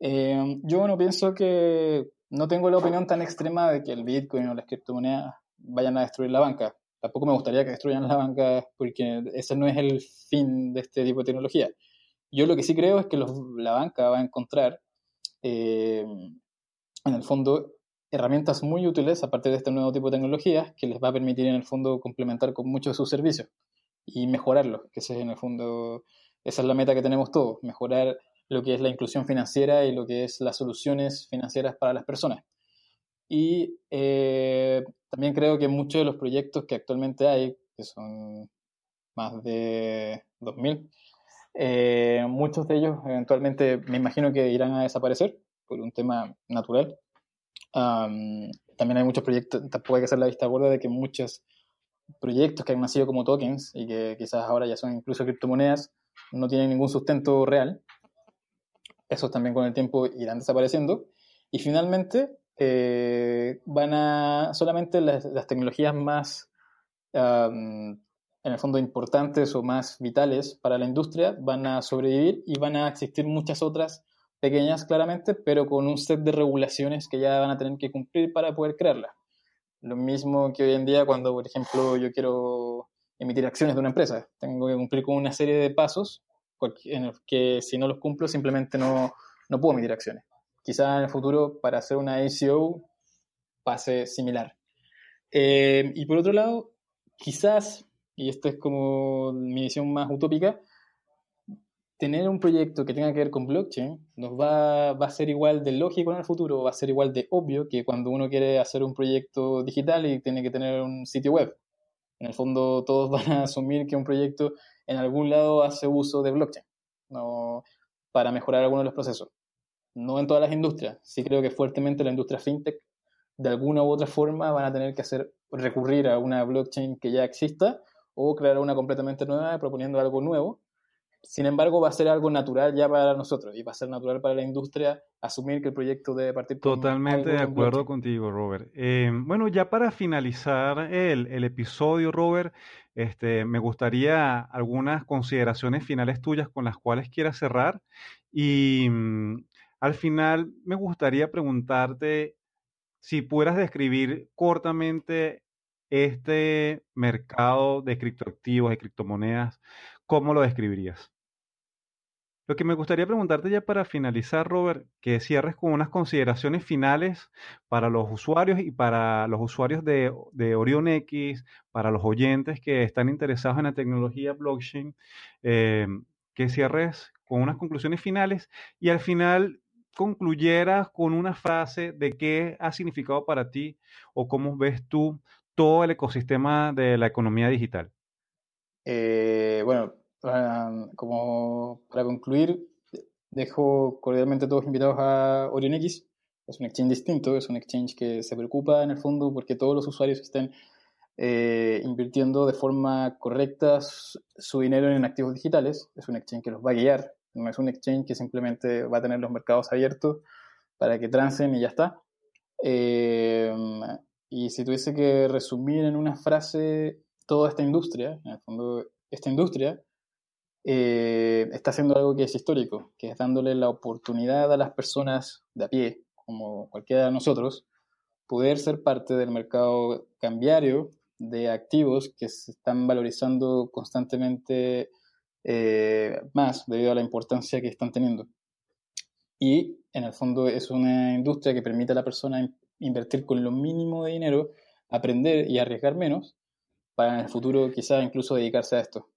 Eh, 0.00 0.60
yo 0.62 0.86
no 0.88 0.96
pienso 0.96 1.34
que, 1.34 2.08
no 2.30 2.48
tengo 2.48 2.70
la 2.70 2.78
opinión 2.78 3.06
tan 3.06 3.22
extrema 3.22 3.70
de 3.70 3.82
que 3.82 3.92
el 3.92 4.04
Bitcoin 4.04 4.48
o 4.48 4.54
las 4.54 4.66
criptomonedas 4.66 5.34
vayan 5.58 5.96
a 5.98 6.02
destruir 6.02 6.30
la 6.30 6.40
banca. 6.40 6.76
Tampoco 7.00 7.26
me 7.26 7.32
gustaría 7.32 7.64
que 7.64 7.70
destruyan 7.70 8.08
la 8.08 8.16
banca 8.16 8.66
porque 8.76 9.22
ese 9.34 9.54
no 9.56 9.66
es 9.66 9.76
el 9.76 10.00
fin 10.00 10.72
de 10.72 10.80
este 10.80 11.04
tipo 11.04 11.20
de 11.20 11.26
tecnología. 11.26 11.70
Yo 12.32 12.46
lo 12.46 12.56
que 12.56 12.62
sí 12.62 12.74
creo 12.74 12.98
es 12.98 13.06
que 13.06 13.16
la 13.16 13.72
banca 13.72 14.10
va 14.10 14.18
a 14.18 14.22
encontrar, 14.22 14.80
eh, 15.42 16.04
en 17.04 17.14
el 17.14 17.22
fondo, 17.22 17.76
herramientas 18.10 18.62
muy 18.62 18.86
útiles 18.86 19.22
a 19.22 19.30
partir 19.30 19.52
de 19.52 19.58
este 19.58 19.70
nuevo 19.70 19.92
tipo 19.92 20.10
de 20.10 20.16
tecnologías 20.16 20.72
que 20.74 20.86
les 20.86 20.98
va 20.98 21.08
a 21.08 21.12
permitir 21.12 21.46
en 21.46 21.54
el 21.54 21.64
fondo 21.64 22.00
complementar 22.00 22.52
con 22.52 22.68
muchos 22.68 22.92
de 22.92 22.96
sus 22.96 23.10
servicios 23.10 23.48
y 24.04 24.26
mejorarlos, 24.26 24.82
que 24.92 25.00
ese 25.00 25.14
es 25.14 25.20
en 25.20 25.30
el 25.30 25.36
fondo, 25.36 26.04
esa 26.44 26.62
es 26.62 26.68
la 26.68 26.74
meta 26.74 26.94
que 26.94 27.02
tenemos 27.02 27.30
todos, 27.30 27.58
mejorar 27.62 28.16
lo 28.48 28.62
que 28.62 28.74
es 28.74 28.80
la 28.80 28.88
inclusión 28.88 29.26
financiera 29.26 29.84
y 29.84 29.92
lo 29.92 30.06
que 30.06 30.24
es 30.24 30.40
las 30.40 30.56
soluciones 30.56 31.28
financieras 31.28 31.76
para 31.76 31.92
las 31.92 32.04
personas. 32.04 32.44
Y 33.28 33.78
eh, 33.90 34.84
también 35.10 35.34
creo 35.34 35.58
que 35.58 35.68
muchos 35.68 36.00
de 36.00 36.04
los 36.04 36.16
proyectos 36.16 36.64
que 36.66 36.76
actualmente 36.76 37.26
hay, 37.26 37.56
que 37.76 37.84
son 37.84 38.48
más 39.16 39.42
de 39.42 40.22
2.000, 40.40 40.88
eh, 41.54 42.24
muchos 42.28 42.68
de 42.68 42.76
ellos 42.76 42.98
eventualmente 43.06 43.78
me 43.78 43.96
imagino 43.96 44.32
que 44.32 44.50
irán 44.50 44.74
a 44.74 44.82
desaparecer 44.82 45.38
por 45.66 45.80
un 45.80 45.90
tema 45.90 46.36
natural 46.48 46.98
también 48.76 48.98
hay 48.98 49.04
muchos 49.04 49.24
proyectos, 49.24 49.68
tampoco 49.70 49.96
hay 49.96 50.02
que 50.02 50.06
hacer 50.06 50.18
la 50.18 50.26
vista 50.26 50.46
gorda 50.46 50.70
de 50.70 50.78
que 50.78 50.88
muchos 50.88 51.42
proyectos 52.20 52.64
que 52.64 52.72
han 52.72 52.80
nacido 52.80 53.06
como 53.06 53.24
tokens 53.24 53.72
y 53.74 53.86
que 53.86 54.16
quizás 54.18 54.44
ahora 54.44 54.66
ya 54.66 54.76
son 54.76 54.94
incluso 54.94 55.24
criptomonedas, 55.24 55.92
no 56.32 56.48
tienen 56.48 56.70
ningún 56.70 56.88
sustento 56.88 57.44
real. 57.44 57.82
Esos 59.08 59.30
también 59.30 59.54
con 59.54 59.64
el 59.64 59.74
tiempo 59.74 60.06
irán 60.06 60.38
desapareciendo. 60.38 61.06
Y 61.50 61.58
finalmente, 61.58 62.38
eh, 62.58 63.60
van 63.66 63.92
a 63.94 64.54
solamente 64.54 65.00
las, 65.00 65.46
tecnologías 65.46 65.94
más, 65.94 66.50
en 67.12 68.02
el 68.44 68.58
fondo, 68.58 68.78
importantes 68.78 69.54
o 69.54 69.62
más 69.62 69.96
vitales 69.98 70.58
para 70.62 70.78
la 70.78 70.84
industria 70.84 71.36
van 71.40 71.66
a 71.66 71.82
sobrevivir 71.82 72.42
y 72.46 72.58
van 72.58 72.76
a 72.76 72.88
existir 72.88 73.26
muchas 73.26 73.62
otras 73.62 74.04
pequeñas 74.40 74.84
claramente, 74.84 75.34
pero 75.34 75.66
con 75.66 75.86
un 75.86 75.98
set 75.98 76.20
de 76.20 76.32
regulaciones 76.32 77.08
que 77.08 77.18
ya 77.18 77.40
van 77.40 77.50
a 77.50 77.58
tener 77.58 77.78
que 77.78 77.90
cumplir 77.90 78.32
para 78.32 78.54
poder 78.54 78.76
crearla. 78.76 79.14
Lo 79.80 79.96
mismo 79.96 80.52
que 80.52 80.62
hoy 80.62 80.72
en 80.72 80.84
día 80.84 81.04
cuando, 81.06 81.32
por 81.32 81.46
ejemplo, 81.46 81.96
yo 81.96 82.12
quiero 82.12 82.88
emitir 83.18 83.46
acciones 83.46 83.74
de 83.74 83.80
una 83.80 83.88
empresa. 83.88 84.28
Tengo 84.38 84.68
que 84.68 84.74
cumplir 84.74 85.02
con 85.02 85.16
una 85.16 85.32
serie 85.32 85.56
de 85.56 85.70
pasos 85.70 86.22
en 86.84 87.06
los 87.06 87.20
que 87.26 87.60
si 87.62 87.78
no 87.78 87.88
los 87.88 87.98
cumplo 87.98 88.28
simplemente 88.28 88.78
no, 88.78 89.12
no 89.48 89.60
puedo 89.60 89.74
emitir 89.74 89.92
acciones. 89.92 90.24
Quizá 90.62 90.98
en 90.98 91.04
el 91.04 91.10
futuro 91.10 91.60
para 91.60 91.78
hacer 91.78 91.96
una 91.96 92.24
ICO 92.24 92.82
pase 93.62 94.06
similar. 94.06 94.56
Eh, 95.30 95.92
y 95.94 96.06
por 96.06 96.18
otro 96.18 96.32
lado, 96.32 96.70
quizás, 97.16 97.84
y 98.14 98.28
esto 98.28 98.48
es 98.48 98.56
como 98.58 99.32
mi 99.32 99.62
visión 99.62 99.92
más 99.92 100.10
utópica, 100.10 100.60
tener 101.98 102.28
un 102.28 102.40
proyecto 102.40 102.84
que 102.84 102.94
tenga 102.94 103.12
que 103.12 103.20
ver 103.20 103.30
con 103.30 103.46
blockchain 103.46 103.98
nos 104.16 104.32
va, 104.32 104.92
va, 104.92 105.06
a 105.06 105.10
ser 105.10 105.30
igual 105.30 105.64
de 105.64 105.72
lógico 105.72 106.12
en 106.12 106.18
el 106.18 106.24
futuro, 106.24 106.62
va 106.62 106.70
a 106.70 106.74
ser 106.74 106.90
igual 106.90 107.12
de 107.12 107.26
obvio 107.30 107.68
que 107.68 107.84
cuando 107.84 108.10
uno 108.10 108.28
quiere 108.28 108.58
hacer 108.58 108.82
un 108.82 108.94
proyecto 108.94 109.62
digital 109.62 110.06
y 110.06 110.20
tiene 110.20 110.42
que 110.42 110.50
tener 110.50 110.82
un 110.82 111.06
sitio 111.06 111.32
web. 111.32 111.56
En 112.18 112.28
el 112.28 112.34
fondo 112.34 112.84
todos 112.84 113.10
van 113.26 113.32
a 113.32 113.42
asumir 113.44 113.86
que 113.86 113.96
un 113.96 114.04
proyecto 114.04 114.52
en 114.86 114.96
algún 114.96 115.30
lado 115.30 115.62
hace 115.62 115.86
uso 115.86 116.22
de 116.22 116.30
blockchain 116.30 116.64
¿no? 117.08 117.64
para 118.12 118.32
mejorar 118.32 118.62
algunos 118.62 118.82
de 118.82 118.86
los 118.86 118.94
procesos. 118.94 119.28
No 119.94 120.18
en 120.18 120.26
todas 120.26 120.42
las 120.42 120.52
industrias, 120.52 120.98
sí 121.02 121.24
creo 121.24 121.42
que 121.42 121.50
fuertemente 121.50 122.04
la 122.04 122.10
industria 122.10 122.38
fintech 122.38 122.82
de 123.38 123.48
alguna 123.48 123.82
u 123.82 123.90
otra 123.90 124.06
forma 124.06 124.50
van 124.52 124.64
a 124.64 124.72
tener 124.72 124.94
que 124.94 125.02
hacer 125.02 125.32
recurrir 125.50 126.08
a 126.08 126.18
una 126.18 126.44
blockchain 126.44 126.96
que 126.96 127.10
ya 127.10 127.24
exista 127.24 127.82
o 128.14 128.34
crear 128.34 128.58
una 128.58 128.74
completamente 128.74 129.26
nueva 129.26 129.58
proponiendo 129.58 130.00
algo 130.00 130.20
nuevo 130.20 130.60
sin 131.28 131.46
embargo, 131.46 131.80
va 131.80 131.88
a 131.88 131.92
ser 131.92 132.08
algo 132.08 132.30
natural 132.30 132.74
ya 132.74 132.88
para 132.88 133.14
nosotros 133.14 133.54
y 133.56 133.62
va 133.62 133.72
a 133.72 133.74
ser 133.74 133.88
natural 133.88 134.20
para 134.20 134.34
la 134.34 134.42
industria 134.42 135.02
asumir 135.20 135.60
que 135.60 135.68
el 135.68 135.74
proyecto 135.74 136.14
debe 136.14 136.32
partir. 136.32 136.60
Totalmente 136.60 137.30
de 137.30 137.38
acuerdo 137.38 137.84
contigo, 137.84 138.30
Robert. 138.30 138.70
Eh, 138.74 139.10
bueno, 139.12 139.48
ya 139.48 139.68
para 139.68 139.90
finalizar 139.90 140.78
el, 140.92 141.26
el, 141.26 141.44
episodio, 141.44 142.12
Robert, 142.12 142.54
este, 142.96 143.44
me 143.44 143.58
gustaría 143.58 144.40
algunas 144.40 145.04
consideraciones 145.04 145.84
finales 145.84 146.20
tuyas 146.20 146.48
con 146.48 146.64
las 146.64 146.76
cuales 146.78 147.10
quieras 147.10 147.38
cerrar. 147.38 147.82
Y 148.32 148.88
mm, 148.90 149.44
al 149.80 149.94
final 149.94 150.52
me 150.64 150.76
gustaría 150.76 151.30
preguntarte 151.30 152.36
si 153.00 153.22
pudieras 153.22 153.56
describir 153.56 154.30
cortamente 154.34 155.42
este 155.90 156.82
mercado 156.94 157.82
de 157.82 157.98
criptoactivos, 157.98 158.70
de 158.70 158.78
criptomonedas, 158.78 159.60
¿cómo 160.06 160.34
lo 160.34 160.40
describirías? 160.40 161.12
Lo 162.48 162.54
que 162.54 162.64
me 162.64 162.74
gustaría 162.74 163.06
preguntarte 163.06 163.50
ya 163.50 163.60
para 163.60 163.84
finalizar, 163.84 164.46
Robert, 164.46 164.86
que 165.00 165.18
cierres 165.18 165.56
con 165.56 165.72
unas 165.72 165.88
consideraciones 165.88 166.64
finales 166.64 167.28
para 167.68 167.90
los 167.90 168.10
usuarios 168.10 168.60
y 168.60 168.70
para 168.70 169.26
los 169.26 169.40
usuarios 169.40 169.84
de, 169.84 170.12
de 170.32 170.54
Orion 170.54 170.86
X, 170.86 171.44
para 171.72 171.90
los 171.90 172.04
oyentes 172.04 172.60
que 172.60 172.84
están 172.84 173.08
interesados 173.08 173.58
en 173.58 173.64
la 173.64 173.72
tecnología 173.72 174.32
blockchain, 174.32 174.94
eh, 175.42 175.88
que 176.34 176.48
cierres 176.48 177.12
con 177.24 177.42
unas 177.42 177.56
conclusiones 177.56 178.00
finales 178.00 178.48
y 178.78 178.90
al 178.90 179.00
final 179.00 179.60
concluyeras 179.96 180.88
con 180.90 181.14
una 181.14 181.34
frase 181.34 181.90
de 181.92 182.12
qué 182.12 182.56
ha 182.60 182.70
significado 182.70 183.24
para 183.24 183.50
ti 183.50 183.76
o 184.14 184.28
cómo 184.28 184.56
ves 184.56 184.86
tú 184.86 185.20
todo 185.56 185.82
el 185.82 185.90
ecosistema 185.90 186.72
de 186.72 186.96
la 186.98 187.06
economía 187.06 187.48
digital. 187.48 187.90
Eh, 188.84 189.62
bueno, 189.64 189.94
como 190.20 191.82
para 191.88 192.04
concluir, 192.04 192.66
dejo 193.30 194.00
cordialmente 194.00 194.46
a 194.46 194.48
todos 194.48 194.64
invitados 194.64 194.96
a 194.98 195.48
OrionX. 195.52 196.04
Es 196.46 196.60
un 196.60 196.66
exchange 196.66 196.90
distinto, 196.90 197.36
es 197.36 197.48
un 197.48 197.56
exchange 197.56 197.94
que 197.96 198.22
se 198.22 198.36
preocupa 198.36 198.82
en 198.82 198.90
el 198.90 198.98
fondo 198.98 199.32
porque 199.32 199.56
todos 199.56 199.74
los 199.74 199.86
usuarios 199.86 200.20
estén 200.20 200.52
eh, 201.16 201.80
invirtiendo 201.84 202.46
de 202.46 202.52
forma 202.52 203.16
correcta 203.18 203.80
su 203.80 204.60
dinero 204.60 204.90
en 204.90 205.04
activos 205.04 205.34
digitales. 205.34 205.90
Es 205.96 206.08
un 206.08 206.16
exchange 206.16 206.44
que 206.44 206.50
los 206.50 206.64
va 206.64 206.70
a 206.70 206.74
guiar, 206.74 207.14
no 207.34 207.50
es 207.50 207.58
un 207.58 207.68
exchange 207.68 208.06
que 208.06 208.14
simplemente 208.14 208.84
va 208.84 208.98
a 208.98 209.02
tener 209.02 209.18
los 209.18 209.30
mercados 209.30 209.72
abiertos 209.72 210.18
para 210.78 210.98
que 210.98 211.08
trancen 211.08 211.54
y 211.54 211.60
ya 211.60 211.68
está. 211.68 212.00
Eh, 212.62 213.52
y 214.30 214.50
si 214.50 214.64
tuviese 214.64 214.94
que 214.94 215.28
resumir 215.28 215.84
en 215.84 215.96
una 215.96 216.16
frase 216.16 217.02
toda 217.26 217.48
esta 217.48 217.62
industria, 217.62 218.20
en 218.24 218.32
el 218.32 218.40
fondo, 218.40 218.86
esta 219.10 219.30
industria 219.30 219.80
eh, 220.68 221.48
está 221.52 221.70
haciendo 221.70 221.96
algo 221.96 222.16
que 222.16 222.24
es 222.24 222.34
histórico, 222.34 222.90
que 222.98 223.10
es 223.10 223.16
dándole 223.16 223.54
la 223.54 223.68
oportunidad 223.68 224.52
a 224.52 224.56
las 224.56 224.72
personas 224.72 225.44
de 225.54 225.64
a 225.64 225.68
pie, 225.68 226.02
como 226.16 226.68
cualquiera 226.70 227.04
de 227.04 227.12
nosotros, 227.12 227.64
poder 228.26 228.58
ser 228.58 228.82
parte 228.82 229.14
del 229.14 229.30
mercado 229.30 230.08
cambiario 230.18 230.90
de 231.18 231.50
activos 231.50 232.12
que 232.18 232.28
se 232.28 232.50
están 232.50 232.88
valorizando 232.88 233.70
constantemente 233.72 234.90
eh, 235.44 236.20
más 236.32 236.64
debido 236.66 236.90
a 236.90 236.96
la 236.96 237.00
importancia 237.00 237.60
que 237.60 237.68
están 237.68 237.92
teniendo. 237.92 238.26
Y 239.38 239.78
en 239.92 240.02
el 240.02 240.12
fondo 240.12 240.48
es 240.48 240.72
una 240.72 241.14
industria 241.14 241.54
que 241.54 241.62
permite 241.62 241.92
a 241.92 241.94
la 241.94 242.04
persona 242.04 242.50
invertir 242.80 243.24
con 243.24 243.44
lo 243.44 243.52
mínimo 243.52 244.04
de 244.04 244.12
dinero, 244.14 244.50
aprender 244.88 245.48
y 245.48 245.60
arriesgar 245.60 245.94
menos, 245.94 246.34
para 246.96 247.14
en 247.14 247.20
el 247.20 247.28
futuro 247.28 247.70
quizás 247.70 248.02
incluso 248.02 248.34
dedicarse 248.34 248.74
a 248.74 248.80
esto. 248.80 249.08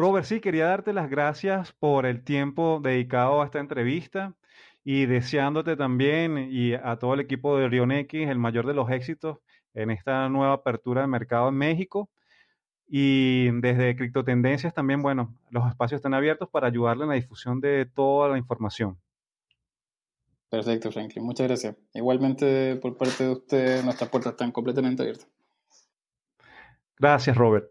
Robert, 0.00 0.24
sí, 0.24 0.40
quería 0.40 0.64
darte 0.64 0.94
las 0.94 1.10
gracias 1.10 1.72
por 1.72 2.06
el 2.06 2.24
tiempo 2.24 2.80
dedicado 2.82 3.42
a 3.42 3.44
esta 3.44 3.58
entrevista 3.58 4.34
y 4.82 5.04
deseándote 5.04 5.76
también 5.76 6.48
y 6.50 6.72
a 6.72 6.96
todo 6.98 7.12
el 7.12 7.20
equipo 7.20 7.58
de 7.58 7.68
Rion 7.68 7.92
X 7.92 8.30
el 8.30 8.38
mayor 8.38 8.66
de 8.66 8.72
los 8.72 8.90
éxitos 8.90 9.40
en 9.74 9.90
esta 9.90 10.26
nueva 10.30 10.54
apertura 10.54 11.02
de 11.02 11.06
mercado 11.06 11.50
en 11.50 11.56
México. 11.56 12.08
Y 12.88 13.50
desde 13.60 13.94
Criptotendencias 13.94 14.72
también, 14.72 15.02
bueno, 15.02 15.36
los 15.50 15.68
espacios 15.68 15.98
están 15.98 16.14
abiertos 16.14 16.48
para 16.48 16.68
ayudarle 16.68 17.02
en 17.02 17.10
la 17.10 17.16
difusión 17.16 17.60
de 17.60 17.84
toda 17.84 18.30
la 18.30 18.38
información. 18.38 18.96
Perfecto, 20.48 20.90
Franklin. 20.90 21.26
Muchas 21.26 21.46
gracias. 21.46 21.76
Igualmente, 21.92 22.76
por 22.76 22.96
parte 22.96 23.24
de 23.24 23.32
usted, 23.32 23.84
nuestras 23.84 24.08
puertas 24.08 24.32
están 24.32 24.50
completamente 24.50 25.02
abiertas. 25.02 25.28
Gracias, 26.98 27.36
Robert. 27.36 27.70